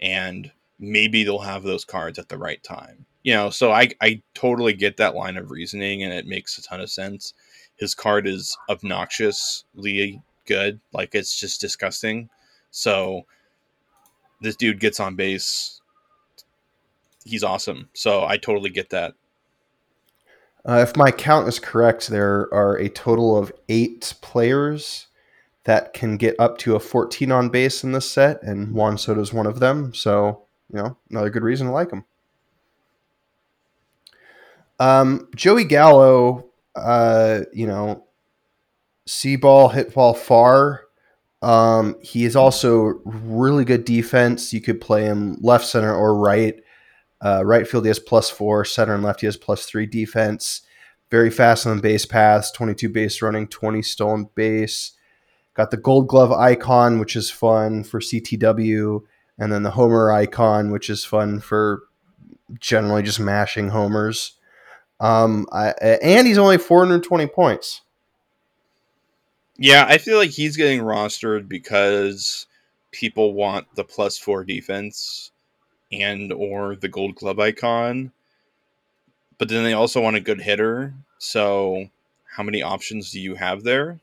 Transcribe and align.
And 0.00 0.50
maybe 0.78 1.24
they'll 1.24 1.38
have 1.38 1.62
those 1.62 1.84
cards 1.84 2.18
at 2.18 2.28
the 2.28 2.38
right 2.38 2.62
time. 2.62 3.06
You 3.22 3.34
know, 3.34 3.50
so 3.50 3.72
I, 3.72 3.90
I 4.00 4.22
totally 4.34 4.74
get 4.74 4.98
that 4.98 5.14
line 5.14 5.36
of 5.36 5.50
reasoning 5.50 6.02
and 6.02 6.12
it 6.12 6.26
makes 6.26 6.58
a 6.58 6.62
ton 6.62 6.80
of 6.80 6.90
sense. 6.90 7.32
His 7.76 7.94
card 7.94 8.26
is 8.26 8.56
obnoxiously 8.68 10.22
good. 10.46 10.78
Like 10.92 11.14
it's 11.14 11.38
just 11.38 11.60
disgusting. 11.60 12.28
So 12.70 13.24
this 14.44 14.56
dude 14.56 14.78
gets 14.78 15.00
on 15.00 15.16
base. 15.16 15.80
He's 17.24 17.42
awesome. 17.42 17.88
So 17.94 18.24
I 18.24 18.36
totally 18.36 18.70
get 18.70 18.90
that. 18.90 19.14
Uh, 20.66 20.84
if 20.86 20.96
my 20.96 21.10
count 21.10 21.48
is 21.48 21.58
correct, 21.58 22.08
there 22.08 22.52
are 22.54 22.76
a 22.76 22.88
total 22.88 23.36
of 23.36 23.52
eight 23.68 24.14
players 24.22 25.08
that 25.64 25.92
can 25.92 26.16
get 26.16 26.36
up 26.38 26.58
to 26.58 26.76
a 26.76 26.80
14 26.80 27.32
on 27.32 27.48
base 27.48 27.84
in 27.84 27.92
this 27.92 28.10
set, 28.10 28.42
and 28.42 28.72
Juan 28.72 28.96
Soto 28.98 29.20
is 29.20 29.32
one 29.32 29.46
of 29.46 29.60
them. 29.60 29.92
So, 29.94 30.44
you 30.72 30.78
know, 30.82 30.96
another 31.10 31.30
good 31.30 31.42
reason 31.42 31.66
to 31.66 31.72
like 31.72 31.90
him. 31.90 32.04
Um, 34.78 35.28
Joey 35.34 35.64
Gallo, 35.64 36.46
uh, 36.74 37.42
you 37.52 37.66
know, 37.66 38.04
see 39.06 39.36
ball, 39.36 39.68
hit 39.68 39.94
ball 39.94 40.14
far. 40.14 40.83
Um, 41.44 41.96
he 42.00 42.24
is 42.24 42.36
also 42.36 43.00
really 43.04 43.66
good 43.66 43.84
defense. 43.84 44.54
You 44.54 44.62
could 44.62 44.80
play 44.80 45.04
him 45.04 45.36
left, 45.42 45.66
center, 45.66 45.94
or 45.94 46.16
right. 46.16 46.58
Uh, 47.20 47.42
right 47.44 47.68
field, 47.68 47.84
he 47.84 47.88
has 47.88 47.98
plus 47.98 48.30
four. 48.30 48.64
Center 48.64 48.94
and 48.94 49.02
left, 49.02 49.20
he 49.20 49.26
has 49.26 49.36
plus 49.36 49.66
three 49.66 49.84
defense. 49.84 50.62
Very 51.10 51.30
fast 51.30 51.66
on 51.66 51.80
base 51.80 52.06
paths, 52.06 52.50
22 52.50 52.88
base 52.88 53.20
running, 53.20 53.46
20 53.46 53.82
stolen 53.82 54.28
base. 54.34 54.92
Got 55.52 55.70
the 55.70 55.76
gold 55.76 56.08
glove 56.08 56.32
icon, 56.32 56.98
which 56.98 57.14
is 57.14 57.30
fun 57.30 57.84
for 57.84 58.00
CTW. 58.00 59.02
And 59.38 59.52
then 59.52 59.64
the 59.64 59.72
homer 59.72 60.10
icon, 60.10 60.70
which 60.70 60.88
is 60.88 61.04
fun 61.04 61.40
for 61.40 61.82
generally 62.58 63.02
just 63.02 63.20
mashing 63.20 63.68
homers. 63.68 64.32
Um, 64.98 65.46
I, 65.52 65.74
and 66.02 66.26
he's 66.26 66.38
only 66.38 66.56
420 66.56 67.26
points. 67.26 67.82
Yeah, 69.56 69.86
I 69.88 69.98
feel 69.98 70.18
like 70.18 70.30
he's 70.30 70.56
getting 70.56 70.80
rostered 70.80 71.48
because 71.48 72.46
people 72.90 73.32
want 73.34 73.66
the 73.74 73.84
plus 73.84 74.18
four 74.18 74.44
defense 74.44 75.30
and 75.92 76.32
or 76.32 76.76
the 76.76 76.88
gold 76.88 77.16
club 77.16 77.40
icon. 77.40 78.12
But 79.38 79.48
then 79.48 79.64
they 79.64 79.72
also 79.72 80.00
want 80.00 80.16
a 80.16 80.20
good 80.20 80.40
hitter. 80.40 80.94
So 81.18 81.88
how 82.36 82.42
many 82.42 82.62
options 82.62 83.10
do 83.10 83.20
you 83.20 83.34
have 83.36 83.62
there? 83.62 84.00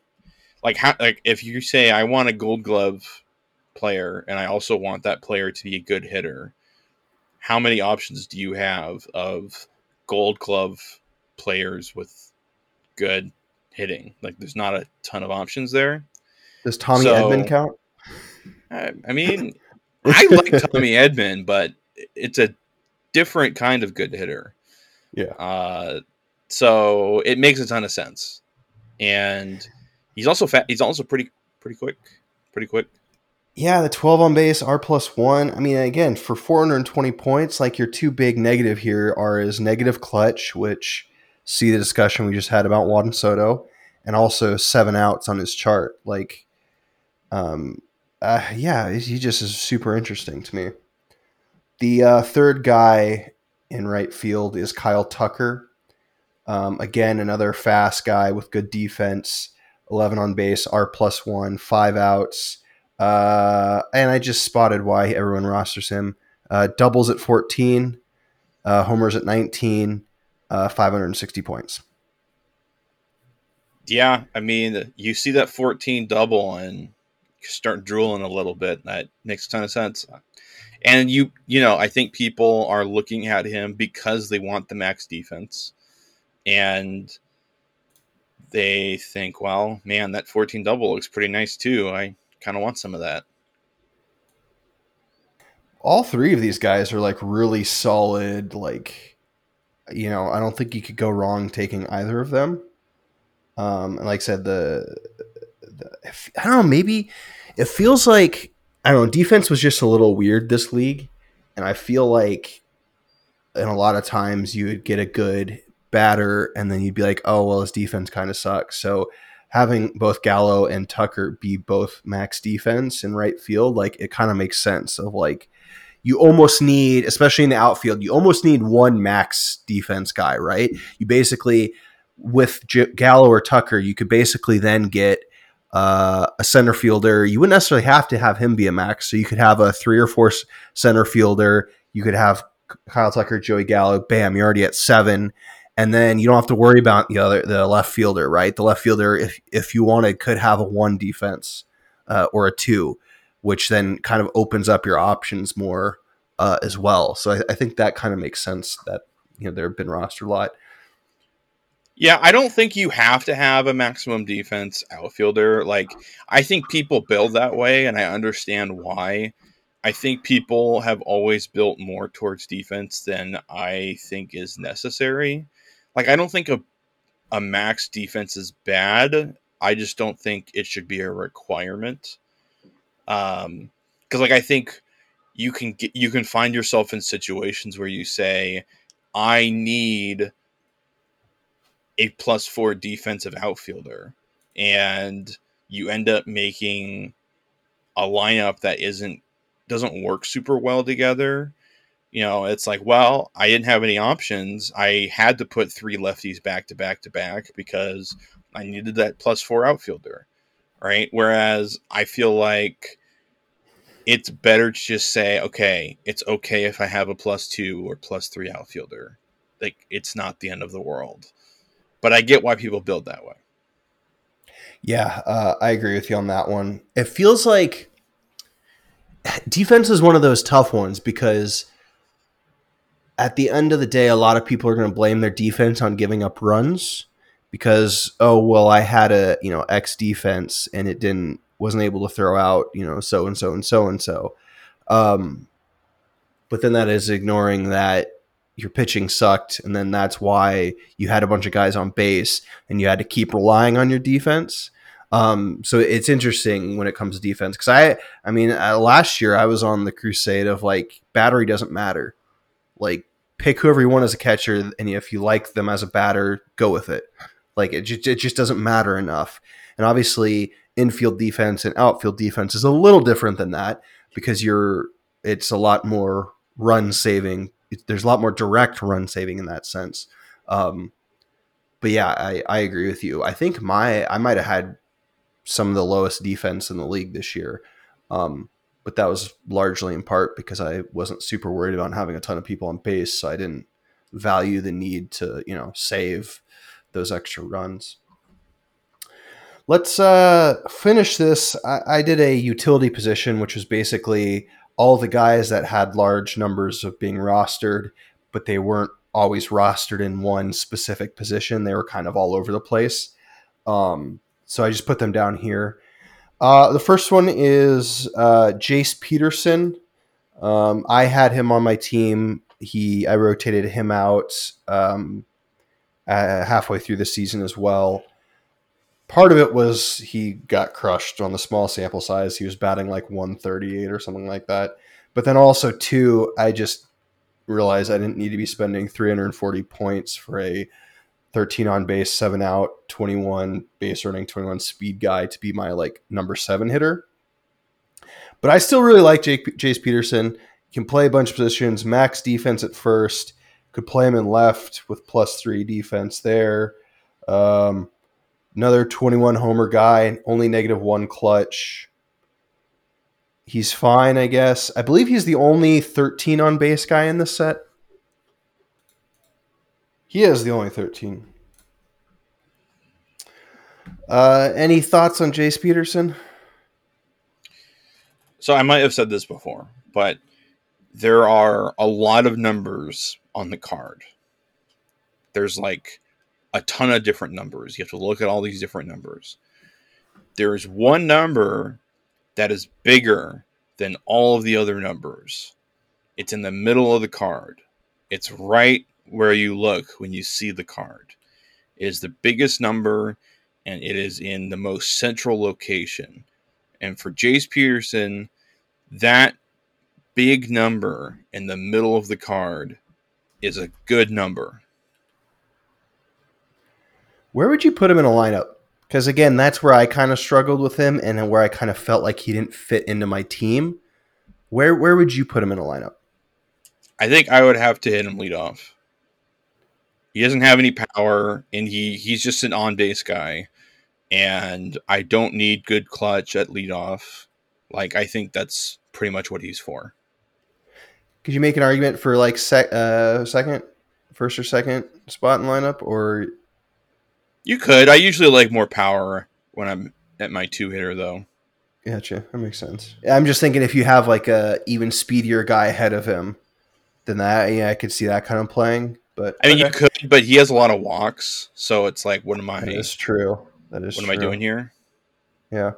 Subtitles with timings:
[0.63, 3.23] Like how like if you say I want a gold glove
[3.75, 6.53] player and I also want that player to be a good hitter,
[7.39, 9.67] how many options do you have of
[10.07, 10.79] gold glove
[11.37, 12.31] players with
[12.97, 13.31] good
[13.71, 14.15] hitting.
[14.21, 16.05] Like there's not a ton of options there.
[16.63, 17.73] Does Tommy so, Edman count?
[18.69, 19.53] I, I mean,
[20.05, 21.73] I like Tommy Edman, but
[22.15, 22.53] it's a
[23.13, 24.53] different kind of good hitter.
[25.13, 25.33] Yeah.
[25.33, 26.01] Uh,
[26.47, 28.41] so it makes a ton of sense,
[28.99, 29.65] and
[30.15, 30.65] he's also fat.
[30.67, 31.97] He's also pretty pretty quick,
[32.51, 32.87] pretty quick.
[33.53, 35.51] Yeah, the 12 on base, R plus one.
[35.51, 39.99] I mean, again, for 420 points, like your two big negative here are his negative
[39.99, 41.09] clutch, which
[41.45, 43.67] see the discussion we just had about Juan Soto,
[44.05, 45.99] and also seven outs on his chart.
[46.05, 46.45] Like,
[47.31, 47.81] um,
[48.21, 50.71] uh, yeah, he just is super interesting to me.
[51.79, 53.31] The uh, third guy
[53.69, 55.69] in right field is Kyle Tucker.
[56.45, 59.49] Um, again, another fast guy with good defense,
[59.89, 62.57] 11 on base, R plus one, five outs.
[62.99, 66.15] Uh, and I just spotted why everyone rosters him.
[66.49, 67.97] Uh, doubles at 14,
[68.65, 70.03] uh, homers at 19,
[70.51, 71.81] uh, 560 points.
[73.87, 76.89] Yeah, I mean, you see that 14 double and
[77.41, 78.83] start drooling a little bit.
[78.85, 80.05] That makes a ton of sense.
[80.83, 84.75] And you, you know, I think people are looking at him because they want the
[84.75, 85.73] max defense,
[86.45, 87.09] and
[88.51, 91.89] they think, well, man, that 14 double looks pretty nice too.
[91.89, 93.23] I kind of want some of that.
[95.79, 99.10] All three of these guys are like really solid, like
[99.93, 102.61] you know, I don't think you could go wrong taking either of them.
[103.57, 104.95] Um, and like I said, the,
[105.61, 107.09] the I don't know, maybe
[107.57, 109.11] it feels like I don't know.
[109.11, 111.09] Defense was just a little weird this league,
[111.55, 112.61] and I feel like,
[113.55, 115.61] in a lot of times you would get a good
[115.91, 118.77] batter, and then you'd be like, oh well, his defense kind of sucks.
[118.77, 119.11] So
[119.49, 124.31] having both Gallo and Tucker be both max defense in right field, like it kind
[124.31, 125.49] of makes sense of like
[126.03, 130.71] you almost need, especially in the outfield, you almost need one max defense guy, right?
[130.97, 131.73] You basically,
[132.17, 135.19] with J- Gallo or Tucker, you could basically then get
[135.73, 137.25] uh, a center fielder.
[137.25, 139.09] You wouldn't necessarily have to have him be a max.
[139.09, 140.31] So you could have a three or four
[140.73, 141.69] center fielder.
[141.93, 142.43] You could have
[142.89, 143.99] Kyle Tucker, Joey Gallo.
[143.99, 145.33] Bam, you're already at seven.
[145.77, 148.55] And then you don't have to worry about the other the left fielder, right?
[148.55, 151.63] The left fielder, if if you wanted, could have a one defense
[152.07, 152.99] uh, or a two
[153.41, 155.97] which then kind of opens up your options more
[156.39, 157.15] uh, as well.
[157.15, 159.01] So I, I think that kind of makes sense that
[159.37, 160.51] you know they've been roster lot.
[161.95, 165.63] Yeah, I don't think you have to have a maximum defense outfielder.
[165.65, 165.91] Like
[166.29, 169.33] I think people build that way, and I understand why.
[169.83, 175.47] I think people have always built more towards defense than I think is necessary.
[175.95, 176.61] Like I don't think a
[177.31, 179.35] a max defense is bad.
[179.61, 182.17] I just don't think it should be a requirement.
[183.07, 183.71] Um,
[184.03, 184.81] because like I think
[185.35, 188.65] you can get you can find yourself in situations where you say,
[189.15, 190.31] I need
[191.97, 194.13] a plus four defensive outfielder,
[194.55, 195.37] and
[195.67, 197.13] you end up making
[197.97, 199.21] a lineup that isn't
[199.69, 201.53] doesn't work super well together
[202.11, 204.71] You know, it's like, well, I didn't have any options.
[204.77, 208.15] I had to put three lefties back to back to back because
[208.55, 210.27] I needed that plus four outfielder,
[210.81, 211.09] right?
[211.11, 212.97] Whereas I feel like
[214.05, 217.95] it's better to just say, okay, it's okay if I have a plus two or
[217.95, 219.19] plus three outfielder.
[219.61, 221.31] Like, it's not the end of the world.
[222.01, 223.35] But I get why people build that way.
[224.81, 226.81] Yeah, uh, I agree with you on that one.
[226.95, 227.91] It feels like
[229.47, 231.65] defense is one of those tough ones because
[233.19, 235.29] at the end of the day, a lot of people are going to blame their
[235.29, 237.05] defense on giving up runs
[237.51, 242.07] because oh well, I had a you know X defense and it didn't wasn't able
[242.07, 244.35] to throw out you know so and so and so and so.
[244.87, 245.47] Um,
[246.49, 248.09] but then that is ignoring that
[248.55, 252.41] your pitching sucked, and then that's why you had a bunch of guys on base
[252.69, 254.71] and you had to keep relying on your defense.
[255.13, 259.19] Um, so it's interesting when it comes to defense because I, I mean, uh, last
[259.19, 262.15] year I was on the crusade of like battery doesn't matter,
[262.79, 263.05] like
[263.37, 266.43] pick whoever you want as a catcher, and if you like them as a batter,
[266.55, 267.05] go with it.
[267.61, 269.39] Like it just, it just doesn't matter enough.
[269.77, 273.81] And obviously, infield defense and outfield defense is a little different than that
[274.15, 274.87] because you're
[275.23, 277.51] it's a lot more run saving.
[277.85, 280.07] There's a lot more direct run saving in that sense.
[280.47, 280.91] Um,
[281.81, 283.23] but yeah, I, I agree with you.
[283.23, 284.77] I think my I might have had
[285.43, 287.61] some of the lowest defense in the league this year.
[288.09, 288.49] Um,
[288.83, 292.39] but that was largely in part because I wasn't super worried about having a ton
[292.39, 293.67] of people on base, so I didn't
[294.11, 296.40] value the need to, you know, save
[296.93, 297.97] those extra runs.
[299.67, 301.55] Let's uh, finish this.
[301.63, 306.37] I, I did a utility position, which was basically all the guys that had large
[306.37, 307.91] numbers of being rostered,
[308.31, 311.63] but they weren't always rostered in one specific position.
[311.63, 313.09] They were kind of all over the place.
[313.67, 315.79] Um, so I just put them down here.
[316.39, 319.75] Uh, the first one is uh, Jace Peterson.
[320.41, 322.41] Um, I had him on my team.
[322.59, 324.33] He I rotated him out
[324.67, 325.25] um,
[326.11, 328.03] uh, halfway through the season as well.
[329.07, 332.37] Part of it was he got crushed on the small sample size.
[332.37, 334.71] He was batting like 138 or something like that.
[335.13, 336.87] But then also too, I just
[337.47, 340.67] realized I didn't need to be spending 340 points for a
[341.33, 346.01] 13 on base, seven out, 21 base running, 21 speed guy to be my like
[346.09, 347.05] number seven hitter.
[348.41, 350.37] But I still really like Jake, Jace Peterson.
[350.73, 353.33] Can play a bunch of positions, max defense at first,
[353.71, 356.75] could play him in left with plus three defense there.
[357.27, 357.89] Um,
[358.55, 361.89] another 21 homer guy, only negative one clutch.
[363.45, 364.71] He's fine, I guess.
[364.75, 367.57] I believe he's the only 13 on base guy in the set.
[370.07, 371.25] He is the only 13.
[374.07, 376.15] Uh, any thoughts on Jace Peterson?
[378.39, 380.17] So I might have said this before, but
[380.93, 384.03] there are a lot of numbers on the card.
[385.33, 385.99] There's like
[386.53, 387.77] a ton of different numbers.
[387.77, 389.37] You have to look at all these different numbers.
[390.35, 391.79] There's one number
[392.35, 393.45] that is bigger
[393.77, 395.53] than all of the other numbers.
[396.17, 397.61] It's in the middle of the card.
[398.09, 401.15] It's right where you look when you see the card.
[401.77, 403.17] It is the biggest number
[403.65, 406.23] and it is in the most central location.
[406.79, 408.29] And for Jace Peterson,
[408.91, 409.35] that
[410.15, 412.77] big number in the middle of the card
[413.41, 414.61] is a good number.
[417.31, 418.47] Where would you put him in a lineup?
[418.87, 421.77] Because again, that's where I kind of struggled with him and where I kind of
[421.77, 423.79] felt like he didn't fit into my team.
[424.49, 425.93] Where where would you put him in a lineup?
[426.99, 428.75] I think I would have to hit him lead off.
[430.13, 433.47] He doesn't have any power, and he he's just an on base guy.
[434.11, 437.27] And I don't need good clutch at leadoff.
[437.71, 439.93] Like I think that's pretty much what he's for.
[441.23, 443.63] Could you make an argument for like sec, uh, second,
[444.13, 446.27] first or second spot in lineup, or
[447.43, 447.89] you could?
[447.89, 451.25] I usually like more power when I'm at my two hitter, though.
[451.85, 452.25] Gotcha.
[452.31, 452.95] That makes sense.
[453.09, 456.37] I'm just thinking if you have like a even speedier guy ahead of him,
[457.05, 458.97] than that yeah, I could see that kind of playing.
[459.15, 459.65] But I mean, okay.
[459.65, 462.61] you could, but he has a lot of walks, so it's like, what am I?
[462.61, 463.47] That is true.
[463.69, 463.97] That is.
[463.97, 464.13] What true.
[464.13, 464.71] am I doing here?
[465.51, 465.71] Yeah.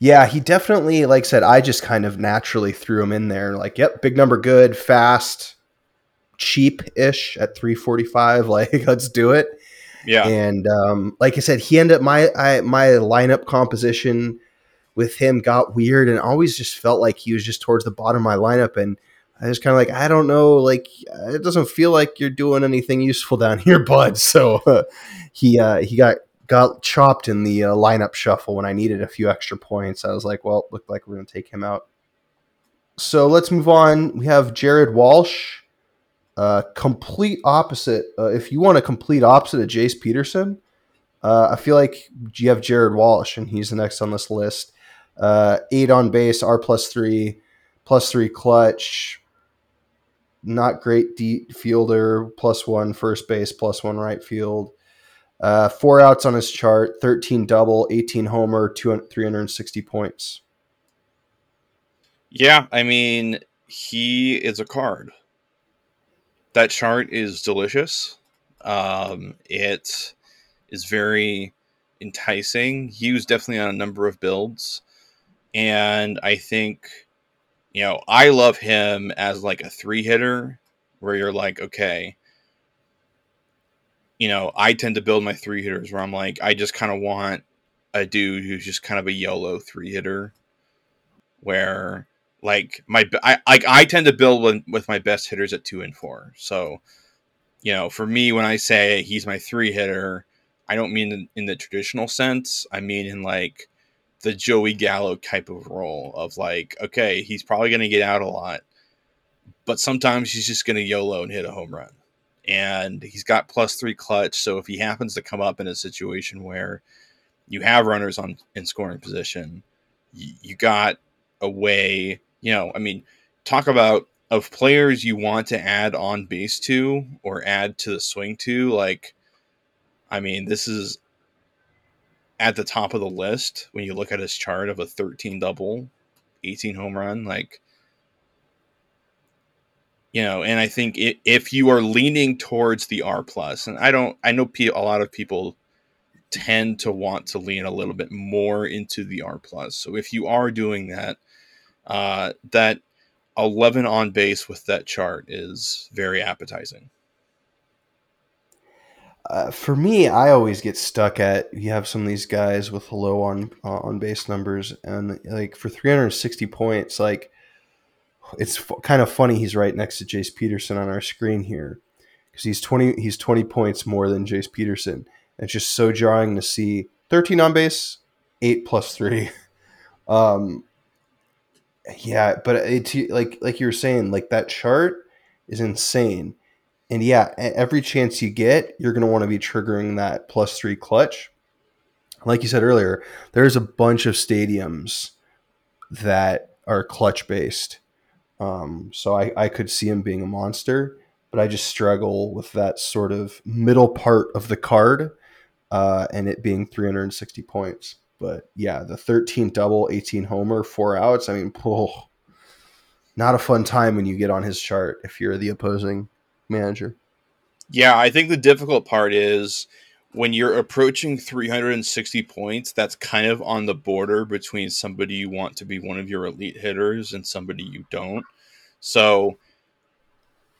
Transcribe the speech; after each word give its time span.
Yeah, 0.00 0.26
he 0.26 0.38
definitely, 0.38 1.06
like 1.06 1.24
I 1.24 1.26
said, 1.26 1.42
I 1.42 1.60
just 1.60 1.82
kind 1.82 2.04
of 2.04 2.18
naturally 2.18 2.72
threw 2.72 3.02
him 3.02 3.12
in 3.12 3.28
there. 3.28 3.56
Like, 3.56 3.78
yep, 3.78 4.00
big 4.00 4.16
number, 4.16 4.36
good, 4.36 4.76
fast, 4.76 5.56
cheap 6.36 6.82
ish 6.96 7.36
at 7.36 7.56
345. 7.56 8.48
Like, 8.48 8.86
let's 8.86 9.08
do 9.08 9.32
it. 9.32 9.48
Yeah. 10.06 10.26
And 10.26 10.66
um, 10.66 11.16
like 11.20 11.36
I 11.36 11.40
said, 11.40 11.60
he 11.60 11.78
ended 11.78 11.96
up 11.96 12.02
my 12.02 12.30
I, 12.34 12.60
my 12.60 12.86
lineup 12.86 13.44
composition 13.46 14.38
with 14.94 15.16
him 15.16 15.40
got 15.40 15.74
weird 15.74 16.08
and 16.08 16.18
always 16.18 16.56
just 16.56 16.78
felt 16.78 17.00
like 17.00 17.18
he 17.18 17.32
was 17.32 17.44
just 17.44 17.60
towards 17.60 17.84
the 17.84 17.90
bottom 17.90 18.18
of 18.18 18.22
my 18.22 18.36
lineup. 18.36 18.76
And 18.76 18.98
I 19.40 19.48
was 19.48 19.58
kind 19.58 19.72
of 19.72 19.78
like, 19.78 19.90
I 19.90 20.08
don't 20.08 20.26
know, 20.26 20.56
like 20.56 20.88
it 21.06 21.42
doesn't 21.42 21.68
feel 21.68 21.90
like 21.90 22.18
you're 22.18 22.30
doing 22.30 22.64
anything 22.64 23.00
useful 23.00 23.36
down 23.36 23.58
here, 23.60 23.84
bud. 23.84 24.16
So 24.16 24.56
uh, 24.66 24.84
he 25.32 25.58
uh, 25.58 25.82
he 25.82 25.96
got 25.96 26.18
got 26.48 26.82
chopped 26.82 27.28
in 27.28 27.44
the 27.44 27.64
uh, 27.64 27.74
lineup 27.74 28.14
shuffle 28.14 28.56
when 28.56 28.64
I 28.64 28.72
needed 28.72 29.02
a 29.02 29.06
few 29.06 29.30
extra 29.30 29.56
points. 29.56 30.04
I 30.04 30.12
was 30.12 30.24
like, 30.24 30.44
well, 30.44 30.66
looked 30.72 30.90
like 30.90 31.06
we're 31.06 31.16
gonna 31.16 31.26
take 31.26 31.48
him 31.48 31.62
out. 31.62 31.86
so 32.96 33.26
let's 33.28 33.50
move 33.50 33.68
on. 33.68 34.16
We 34.16 34.26
have 34.26 34.54
Jared 34.54 34.94
Walsh, 34.94 35.60
uh, 36.36 36.62
complete 36.74 37.38
opposite. 37.44 38.06
Uh, 38.18 38.30
if 38.30 38.50
you 38.50 38.60
want 38.60 38.78
a 38.78 38.82
complete 38.82 39.22
opposite 39.22 39.60
of 39.60 39.68
Jace 39.68 40.00
Peterson, 40.00 40.58
uh, 41.22 41.48
I 41.50 41.56
feel 41.56 41.76
like 41.76 42.08
you 42.34 42.48
have 42.48 42.60
Jared 42.60 42.94
Walsh, 42.94 43.36
and 43.36 43.48
he's 43.48 43.70
the 43.70 43.76
next 43.76 44.00
on 44.00 44.10
this 44.10 44.30
list. 44.30 44.72
Uh, 45.16 45.58
eight 45.72 45.90
on 45.90 46.10
base, 46.10 46.42
R 46.42 46.58
plus 46.58 46.88
three, 46.88 47.40
plus 47.84 48.10
three 48.10 48.28
clutch. 48.28 49.20
Not 50.44 50.80
great 50.80 51.16
deep 51.16 51.52
fielder, 51.52 52.26
plus 52.36 52.66
one 52.66 52.92
first 52.92 53.26
base, 53.26 53.52
plus 53.52 53.82
one 53.82 53.98
right 53.98 54.22
field. 54.22 54.70
Uh, 55.40 55.68
four 55.68 56.00
outs 56.00 56.26
on 56.26 56.34
his 56.34 56.50
chart, 56.50 57.00
13 57.00 57.46
double, 57.46 57.86
18 57.90 58.26
homer, 58.26 58.74
360 58.74 59.82
points. 59.82 60.42
Yeah, 62.30 62.66
I 62.72 62.82
mean, 62.82 63.38
he 63.66 64.34
is 64.36 64.60
a 64.60 64.64
card. 64.64 65.12
That 66.54 66.70
chart 66.70 67.12
is 67.12 67.42
delicious. 67.42 68.18
Um, 68.62 69.36
it 69.48 70.14
is 70.68 70.84
very 70.84 71.54
enticing. 72.00 72.88
He 72.88 73.12
was 73.12 73.24
definitely 73.24 73.60
on 73.60 73.70
a 73.70 73.78
number 73.78 74.06
of 74.06 74.20
builds. 74.20 74.82
And 75.54 76.20
I 76.22 76.36
think, 76.36 76.88
you 77.72 77.82
know, 77.82 78.00
I 78.08 78.30
love 78.30 78.58
him 78.58 79.10
as 79.12 79.42
like 79.42 79.60
a 79.60 79.70
three 79.70 80.02
hitter 80.02 80.60
where 81.00 81.14
you're 81.14 81.32
like, 81.32 81.60
okay, 81.60 82.16
you 84.18 84.28
know, 84.28 84.50
I 84.56 84.72
tend 84.72 84.96
to 84.96 85.02
build 85.02 85.24
my 85.24 85.32
three 85.32 85.62
hitters 85.62 85.92
where 85.92 86.02
I'm 86.02 86.12
like, 86.12 86.38
I 86.42 86.54
just 86.54 86.74
kind 86.74 86.92
of 86.92 87.00
want 87.00 87.44
a 87.94 88.04
dude 88.04 88.44
who's 88.44 88.64
just 88.64 88.82
kind 88.82 88.98
of 88.98 89.06
a 89.06 89.12
YOLO 89.12 89.58
three 89.58 89.90
hitter 89.90 90.34
where 91.40 92.06
like 92.42 92.82
my 92.86 93.08
I 93.22 93.38
like 93.48 93.64
I 93.66 93.84
tend 93.84 94.06
to 94.06 94.12
build 94.12 94.42
with, 94.42 94.62
with 94.68 94.88
my 94.88 94.98
best 94.98 95.30
hitters 95.30 95.52
at 95.52 95.64
two 95.64 95.82
and 95.82 95.96
four. 95.96 96.32
So, 96.36 96.80
you 97.62 97.72
know, 97.72 97.88
for 97.88 98.06
me, 98.06 98.32
when 98.32 98.44
I 98.44 98.56
say 98.56 99.02
he's 99.02 99.26
my 99.26 99.38
three 99.38 99.72
hitter, 99.72 100.26
I 100.68 100.74
don't 100.74 100.92
mean 100.92 101.12
in, 101.12 101.28
in 101.36 101.46
the 101.46 101.56
traditional 101.56 102.08
sense. 102.08 102.66
I 102.72 102.80
mean 102.80 103.06
in 103.06 103.22
like 103.22 103.68
the 104.22 104.32
Joey 104.34 104.74
Gallo 104.74 105.14
type 105.14 105.48
of 105.48 105.68
role 105.68 106.12
of 106.16 106.36
like, 106.36 106.76
okay, 106.80 107.22
he's 107.22 107.44
probably 107.44 107.70
going 107.70 107.80
to 107.80 107.88
get 107.88 108.02
out 108.02 108.20
a 108.20 108.26
lot, 108.26 108.60
but 109.64 109.78
sometimes 109.78 110.32
he's 110.32 110.46
just 110.46 110.66
going 110.66 110.76
to 110.76 110.82
YOLO 110.82 111.22
and 111.22 111.30
hit 111.30 111.44
a 111.44 111.52
home 111.52 111.72
run. 111.72 111.90
And 112.48 113.02
he's 113.02 113.24
got 113.24 113.48
plus 113.48 113.74
three 113.74 113.94
clutch. 113.94 114.34
So 114.36 114.58
if 114.58 114.66
he 114.66 114.78
happens 114.78 115.14
to 115.14 115.22
come 115.22 115.40
up 115.40 115.60
in 115.60 115.66
a 115.66 115.74
situation 115.74 116.42
where 116.42 116.82
you 117.46 117.60
have 117.60 117.86
runners 117.86 118.18
on 118.18 118.38
in 118.54 118.64
scoring 118.66 119.00
position, 119.00 119.62
you, 120.14 120.34
you 120.42 120.56
got 120.56 120.96
a 121.40 121.48
way 121.48 122.20
you 122.40 122.52
know, 122.52 122.72
I 122.74 122.78
mean, 122.78 123.04
talk 123.44 123.66
about 123.66 124.08
of 124.30 124.50
players 124.50 125.04
you 125.04 125.16
want 125.16 125.46
to 125.48 125.60
add 125.60 125.94
on 125.94 126.26
base 126.26 126.60
to 126.60 127.06
or 127.22 127.42
add 127.44 127.78
to 127.78 127.90
the 127.90 128.00
swing 128.00 128.36
to. 128.36 128.70
Like, 128.70 129.14
I 130.10 130.20
mean, 130.20 130.44
this 130.44 130.68
is 130.68 130.98
at 132.38 132.56
the 132.56 132.64
top 132.64 132.94
of 132.94 133.00
the 133.00 133.08
list 133.08 133.68
when 133.72 133.84
you 133.84 133.94
look 133.94 134.12
at 134.12 134.20
his 134.20 134.34
chart 134.34 134.68
of 134.68 134.78
a 134.78 134.86
13 134.86 135.40
double, 135.40 135.88
18 136.44 136.74
home 136.74 136.96
run. 136.96 137.24
Like, 137.24 137.60
you 140.12 140.22
know, 140.22 140.42
and 140.42 140.58
I 140.58 140.68
think 140.68 140.96
it, 140.96 141.18
if 141.24 141.52
you 141.52 141.68
are 141.68 141.82
leaning 141.82 142.38
towards 142.38 142.86
the 142.86 143.02
R 143.02 143.22
plus, 143.22 143.66
and 143.66 143.78
I 143.78 143.90
don't, 143.90 144.16
I 144.24 144.32
know 144.32 144.50
a 144.58 144.70
lot 144.80 145.02
of 145.02 145.12
people 145.12 145.56
tend 146.30 146.80
to 146.80 146.92
want 146.92 147.26
to 147.28 147.38
lean 147.38 147.64
a 147.64 147.70
little 147.70 147.94
bit 147.94 148.10
more 148.10 148.66
into 148.66 149.04
the 149.04 149.22
R 149.22 149.38
plus. 149.38 149.76
So 149.76 149.96
if 149.96 150.12
you 150.12 150.26
are 150.26 150.50
doing 150.50 150.88
that, 150.88 151.18
uh, 151.86 152.32
that 152.50 152.80
11 153.36 153.86
on 153.86 154.10
base 154.10 154.48
with 154.48 154.64
that 154.66 154.86
chart 154.86 155.26
is 155.28 155.88
very 155.92 156.20
appetizing. 156.20 156.90
Uh, 159.28 159.50
for 159.50 159.76
me, 159.76 160.08
I 160.08 160.30
always 160.30 160.62
get 160.62 160.76
stuck 160.76 161.20
at 161.20 161.52
you 161.52 161.70
have 161.70 161.86
some 161.86 162.02
of 162.02 162.08
these 162.08 162.24
guys 162.24 162.72
with 162.72 162.90
low 162.92 163.22
on 163.22 163.50
uh, 163.62 163.80
on 163.80 163.98
base 163.98 164.26
numbers, 164.26 164.74
and 164.84 165.20
like 165.24 165.54
for 165.54 165.68
360 165.68 166.46
points, 166.46 166.98
like 166.98 167.30
it's 168.38 168.58
f- 168.58 168.82
kind 168.82 169.00
of 169.02 169.10
funny 169.10 169.36
he's 169.36 169.56
right 169.56 169.74
next 169.74 169.98
to 169.98 170.04
Jace 170.04 170.34
Peterson 170.34 170.76
on 170.76 170.88
our 170.88 171.00
screen 171.00 171.44
here 171.44 171.80
because 172.30 172.44
he's 172.44 172.60
20 172.60 173.00
he's 173.00 173.16
20 173.16 173.44
points 173.44 173.86
more 173.86 174.08
than 174.08 174.26
Jace 174.26 174.50
Peterson. 174.50 175.06
It's 175.38 175.52
just 175.52 175.72
so 175.72 175.92
jarring 175.92 176.34
to 176.36 176.42
see 176.42 176.88
13 177.10 177.40
on 177.40 177.52
base, 177.52 177.98
eight 178.42 178.66
plus 178.66 178.94
three. 178.94 179.30
Um, 180.08 180.64
yeah, 181.98 182.36
but 182.42 182.56
it's 182.56 182.94
like 183.10 183.36
like 183.40 183.60
you 183.60 183.66
were 183.66 183.72
saying, 183.72 184.10
like 184.10 184.30
that 184.30 184.48
chart 184.48 185.04
is 185.48 185.60
insane. 185.60 186.34
And 186.90 187.02
yeah, 187.02 187.34
every 187.36 187.82
chance 187.82 188.22
you 188.22 188.30
get, 188.30 188.74
you're 188.78 188.94
going 188.94 189.02
to 189.02 189.12
want 189.12 189.22
to 189.22 189.28
be 189.28 189.38
triggering 189.38 189.96
that 189.96 190.28
plus 190.28 190.58
three 190.58 190.76
clutch. 190.76 191.30
Like 192.24 192.42
you 192.42 192.48
said 192.48 192.62
earlier, 192.62 193.02
there's 193.32 193.56
a 193.56 193.60
bunch 193.60 194.06
of 194.06 194.14
stadiums 194.14 195.10
that 195.90 196.56
are 196.66 196.82
clutch 196.82 197.28
based. 197.28 197.80
Um, 198.40 198.90
so 198.92 199.16
I, 199.16 199.32
I 199.36 199.48
could 199.48 199.70
see 199.70 199.88
him 199.88 200.02
being 200.02 200.22
a 200.22 200.26
monster, 200.26 200.98
but 201.30 201.40
I 201.40 201.48
just 201.48 201.66
struggle 201.66 202.32
with 202.32 202.52
that 202.52 202.78
sort 202.78 203.12
of 203.12 203.40
middle 203.44 203.88
part 203.88 204.28
of 204.34 204.48
the 204.48 204.56
card 204.56 205.10
uh, 205.70 206.06
and 206.12 206.28
it 206.28 206.42
being 206.42 206.66
360 206.66 207.42
points. 207.42 207.96
But 208.18 208.50
yeah, 208.56 208.82
the 208.82 208.96
13 208.96 209.50
double, 209.50 209.88
18 209.90 210.24
homer, 210.24 210.62
four 210.62 210.96
outs. 210.96 211.28
I 211.28 211.34
mean, 211.34 211.52
oh, 211.64 212.08
not 213.16 213.34
a 213.34 213.38
fun 213.38 213.64
time 213.64 213.96
when 213.96 214.06
you 214.06 214.16
get 214.16 214.30
on 214.30 214.42
his 214.42 214.60
chart 214.60 214.98
if 215.04 215.20
you're 215.20 215.36
the 215.36 215.48
opposing 215.48 216.08
manager. 216.48 216.96
Yeah, 217.70 217.98
I 217.98 218.10
think 218.10 218.28
the 218.28 218.36
difficult 218.36 218.86
part 218.86 219.12
is 219.12 219.68
when 220.18 220.32
you're 220.32 220.58
approaching 220.58 221.16
360 221.16 222.24
points, 222.24 222.72
that's 222.72 222.96
kind 222.96 223.28
of 223.28 223.40
on 223.40 223.66
the 223.66 223.74
border 223.74 224.24
between 224.24 224.68
somebody 224.68 225.14
you 225.14 225.30
want 225.30 225.56
to 225.56 225.64
be 225.64 225.78
one 225.78 225.96
of 225.96 226.10
your 226.10 226.26
elite 226.26 226.56
hitters 226.56 227.12
and 227.12 227.24
somebody 227.24 227.62
you 227.62 227.84
don't. 227.88 228.24
So, 228.80 229.38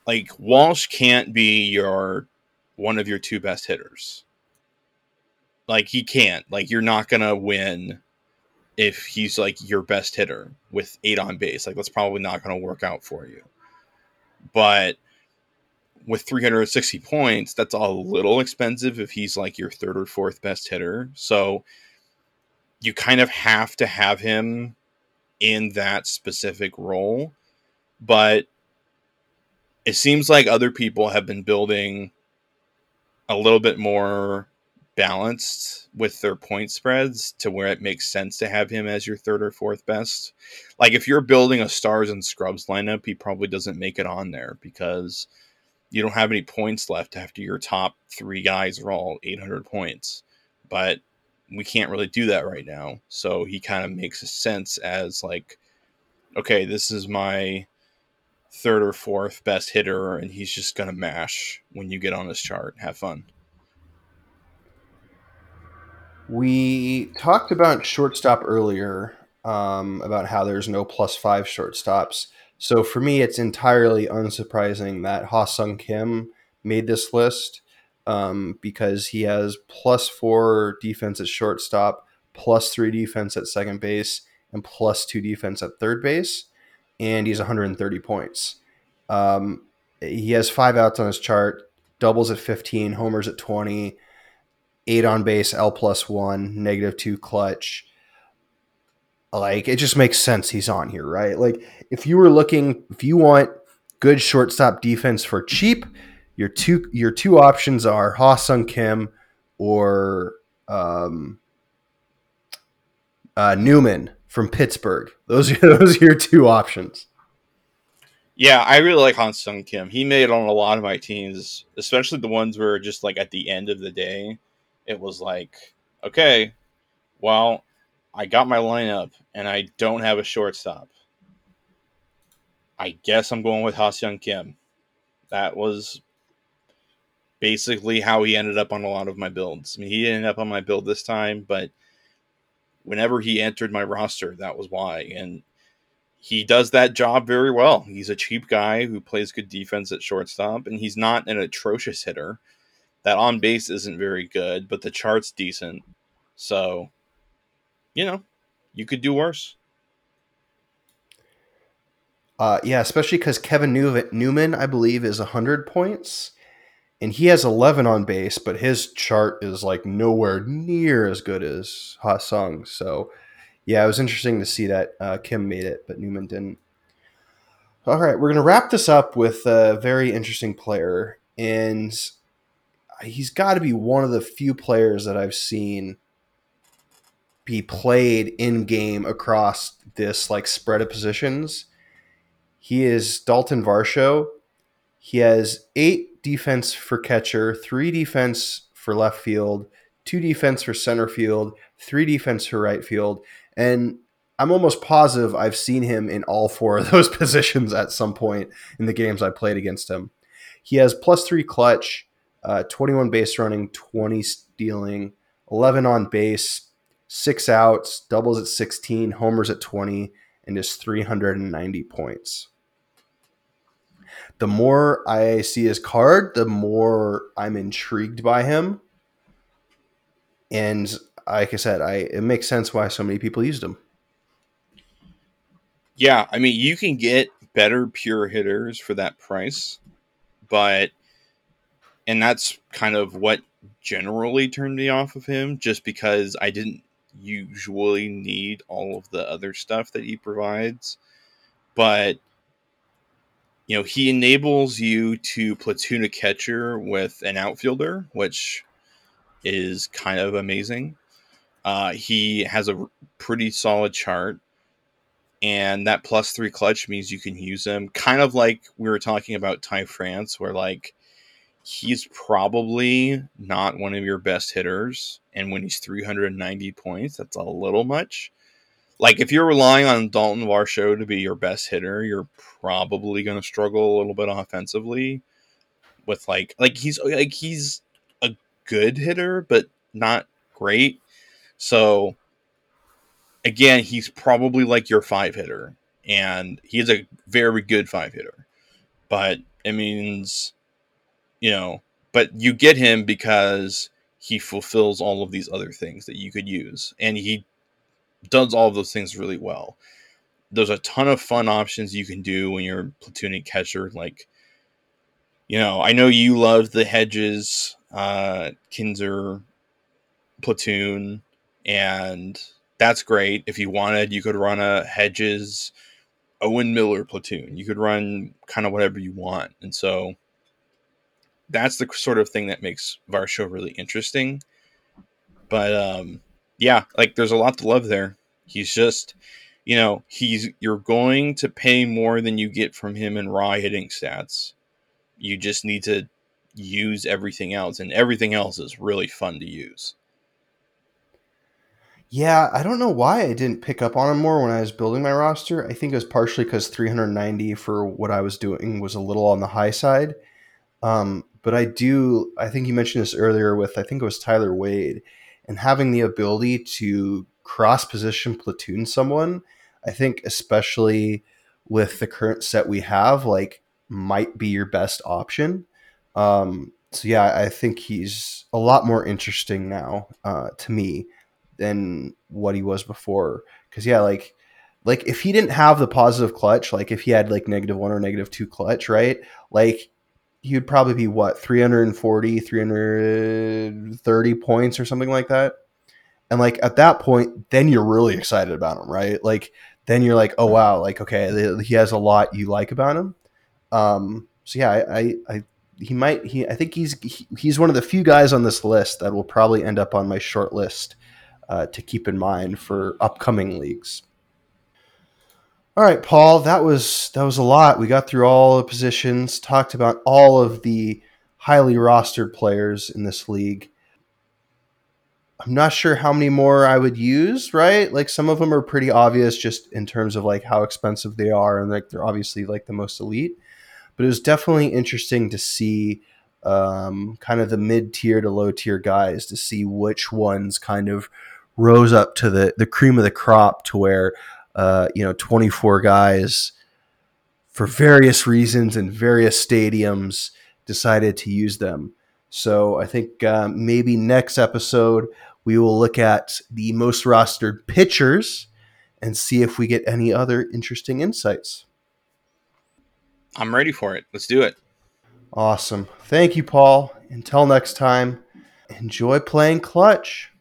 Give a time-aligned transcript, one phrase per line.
[0.07, 2.29] like, Walsh can't be your
[2.77, 4.23] one of your two best hitters.
[5.67, 6.45] Like he can't.
[6.49, 7.99] Like you're not gonna win
[8.77, 11.67] if he's like your best hitter with eight on base.
[11.67, 13.43] Like that's probably not gonna work out for you.
[14.53, 14.95] But
[16.09, 20.67] with 360 points, that's a little expensive if he's like your third or fourth best
[20.67, 21.11] hitter.
[21.13, 21.63] So
[22.81, 24.75] you kind of have to have him
[25.39, 27.33] in that specific role.
[28.01, 28.47] But
[29.85, 32.09] it seems like other people have been building
[33.29, 34.49] a little bit more
[34.95, 39.15] balanced with their point spreads to where it makes sense to have him as your
[39.15, 40.33] third or fourth best.
[40.79, 44.31] Like if you're building a stars and scrubs lineup, he probably doesn't make it on
[44.31, 45.27] there because
[45.91, 50.23] you don't have any points left after your top three guys are all 800 points.
[50.69, 50.99] But
[51.55, 52.99] we can't really do that right now.
[53.09, 55.57] So he kind of makes a sense as like,
[56.37, 57.65] okay, this is my
[58.51, 62.41] third or fourth best hitter, and he's just gonna mash when you get on his
[62.41, 62.75] chart.
[62.79, 63.23] Have fun.
[66.27, 72.27] We talked about shortstop earlier, um, about how there's no plus five shortstops.
[72.59, 76.29] So for me, it's entirely unsurprising that Ha-Seong Kim
[76.63, 77.61] made this list
[78.05, 84.21] um, because he has plus four defense at shortstop, plus three defense at second base,
[84.51, 86.45] and plus two defense at third base,
[86.99, 88.57] and he's 130 points.
[89.09, 89.65] Um,
[90.01, 93.97] he has five outs on his chart, doubles at 15, homers at 20
[94.89, 97.85] eight on base, L plus one, negative two clutch.
[99.31, 101.37] Like it just makes sense he's on here, right?
[101.37, 101.61] Like
[101.91, 103.51] if you were looking, if you want
[103.99, 105.85] good shortstop defense for cheap,
[106.35, 109.09] your two your two options are Ha-Seong Kim
[109.57, 110.33] or
[110.67, 111.39] um,
[113.37, 115.11] uh, Newman from Pittsburgh.
[115.27, 117.07] Those are those are your two options.
[118.35, 119.89] Yeah, I really like Ha-Seong Kim.
[119.89, 123.31] He made on a lot of my teams, especially the ones where just like at
[123.31, 124.37] the end of the day,
[124.87, 125.55] it was like,
[126.05, 126.53] okay,
[127.19, 127.65] well,
[128.19, 130.89] I got my lineup and I don't have a shortstop.
[132.77, 134.57] I guess I'm going with Ha-Seong Kim.
[135.29, 136.01] That was
[137.39, 139.77] basically how he ended up on a lot of my builds.
[139.77, 141.71] I mean, he ended up on my build this time, but
[142.83, 145.03] whenever he entered my roster, that was why.
[145.15, 145.41] And
[146.17, 147.85] he does that job very well.
[147.87, 152.03] He's a cheap guy who plays good defense at shortstop, and he's not an atrocious
[152.03, 152.39] hitter.
[153.03, 155.83] That on base isn't very good, but the chart's decent.
[156.35, 156.89] So,
[157.93, 158.23] you know,
[158.73, 159.55] you could do worse.
[162.39, 166.31] Uh, yeah, especially because Kevin Newman, I believe, is 100 points.
[167.01, 171.43] And he has 11 on base, but his chart is like nowhere near as good
[171.43, 172.67] as Ha-Seong.
[172.67, 173.11] So,
[173.65, 176.57] yeah, it was interesting to see that uh, Kim made it, but Newman didn't.
[177.85, 181.19] All right, we're going to wrap this up with a very interesting player.
[181.37, 181.93] And
[183.01, 185.97] he's got to be one of the few players that I've seen
[187.49, 191.65] be played in game across this like spread of positions.
[192.59, 194.27] He is Dalton Varsho.
[194.99, 199.65] He has eight defense for catcher, three defense for left field,
[200.05, 203.25] two defense for center field, three defense for right field,
[203.57, 203.97] and
[204.37, 208.51] I'm almost positive I've seen him in all four of those positions at some point
[208.77, 210.11] in the games I played against him.
[210.61, 212.07] He has plus three clutch,
[212.43, 215.13] uh, 21 base running, 20 stealing,
[215.49, 216.68] 11 on base,
[217.09, 220.13] six outs, doubles at 16, homers at 20,
[220.45, 222.47] and is 390 points.
[224.37, 228.79] The more I see his card, the more I'm intrigued by him.
[230.51, 230.95] And
[231.27, 233.77] like I said, I it makes sense why so many people used him.
[235.95, 239.79] Yeah, I mean, you can get better pure hitters for that price,
[240.47, 240.91] but
[242.07, 243.41] and that's kind of what
[243.81, 246.81] generally turned me off of him just because I didn't
[247.19, 250.97] usually need all of the other stuff that he provides.
[251.75, 252.19] But
[253.67, 258.65] you know, he enables you to platoon a catcher with an outfielder, which
[259.43, 260.95] is kind of amazing.
[261.63, 262.87] Uh, he has a
[263.19, 264.39] pretty solid chart,
[265.43, 267.89] and that plus three clutch means you can use him.
[267.89, 270.95] Kind of like we were talking about Ty France, where like
[271.63, 277.43] he's probably not one of your best hitters, and when he's 390 points, that's a
[277.43, 278.31] little much.
[278.99, 282.27] Like if you're relying on Dalton Varsho to be your best hitter, you're
[282.61, 285.21] probably going to struggle a little bit offensively.
[286.05, 287.81] With like, like he's like he's
[288.21, 288.35] a
[288.65, 290.99] good hitter, but not great
[291.59, 292.15] so
[293.45, 295.75] again, he's probably like your five hitter,
[296.07, 298.47] and he's a very good five hitter.
[299.09, 300.53] But it means,
[301.39, 301.81] you know,
[302.11, 306.47] but you get him because he fulfills all of these other things that you could
[306.47, 307.45] use, and he
[308.29, 309.77] does all of those things really well.
[310.51, 314.27] There's a ton of fun options you can do when you're platooning catcher, like
[315.47, 319.41] you know, I know you love the Hedges, uh, Knizner
[320.41, 321.23] platoon
[321.65, 322.41] and
[322.77, 323.43] that's great.
[323.45, 325.71] If you wanted, you could run a Hedges,
[326.41, 327.57] Owen Miller platoon.
[327.57, 330.15] You could run kind of whatever you want, and so
[331.49, 334.41] that's the sort of thing that makes Varsho really interesting.
[335.49, 336.21] But um,
[336.57, 338.17] yeah, like there's a lot to love there.
[338.45, 339.15] He's just,
[339.65, 343.53] you know, he's you're going to pay more than you get from him in raw
[343.53, 344.53] hitting stats.
[345.17, 346.07] You just need to
[346.55, 349.95] use everything else, and everything else is really fun to use.
[352.11, 354.71] Yeah, I don't know why I didn't pick up on him more when I was
[354.71, 355.67] building my roster.
[355.67, 359.27] I think it was partially because 390 for what I was doing was a little
[359.27, 360.15] on the high side.
[360.81, 364.19] Um, but I do, I think you mentioned this earlier with, I think it was
[364.19, 365.01] Tyler Wade,
[365.47, 369.41] and having the ability to cross position platoon someone,
[369.85, 371.23] I think, especially
[371.67, 375.65] with the current set we have, like, might be your best option.
[376.15, 381.07] Um, so, yeah, I think he's a lot more interesting now uh, to me
[381.57, 383.43] than what he was before.
[383.69, 384.33] Because yeah, like
[384.85, 387.91] like if he didn't have the positive clutch, like if he had like negative one
[387.91, 389.19] or negative two clutch, right?
[389.51, 389.91] Like
[390.41, 395.53] he would probably be what 340 330 points or something like that
[396.31, 399.23] And like at that point, then you're really excited about him, right?
[399.23, 399.51] Like
[399.85, 403.15] then you're like, oh wow, like okay, he has a lot you like about him.
[403.71, 405.43] Um, so yeah, I, I, I
[405.79, 408.63] he might he I think he's he, he's one of the few guys on this
[408.63, 410.95] list that will probably end up on my short list
[411.49, 414.03] uh, to keep in mind for upcoming leagues.
[415.79, 417.79] All right, Paul, that was that was a lot.
[417.79, 421.01] We got through all the positions, talked about all of the
[421.37, 423.69] highly rostered players in this league.
[425.39, 427.93] I'm not sure how many more I would use, right?
[427.93, 431.31] Like some of them are pretty obvious just in terms of like how expensive they
[431.31, 433.39] are and like they're obviously like the most elite.
[433.95, 436.01] But it was definitely interesting to see
[436.43, 440.89] um, kind of the mid tier to low tier guys to see which ones kind
[440.89, 441.09] of
[441.55, 444.13] rose up to the the cream of the crop to where
[444.55, 446.51] uh, you know 24 guys
[447.47, 450.31] for various reasons and various stadiums
[450.65, 451.93] decided to use them.
[452.29, 455.07] So I think uh, maybe next episode
[455.45, 458.47] we will look at the most rostered pitchers
[459.01, 461.65] and see if we get any other interesting insights.
[463.35, 464.05] I'm ready for it.
[464.13, 464.55] Let's do it.
[465.33, 465.87] Awesome.
[466.03, 466.93] Thank you, Paul.
[467.09, 468.23] Until next time,
[468.79, 470.31] enjoy playing clutch.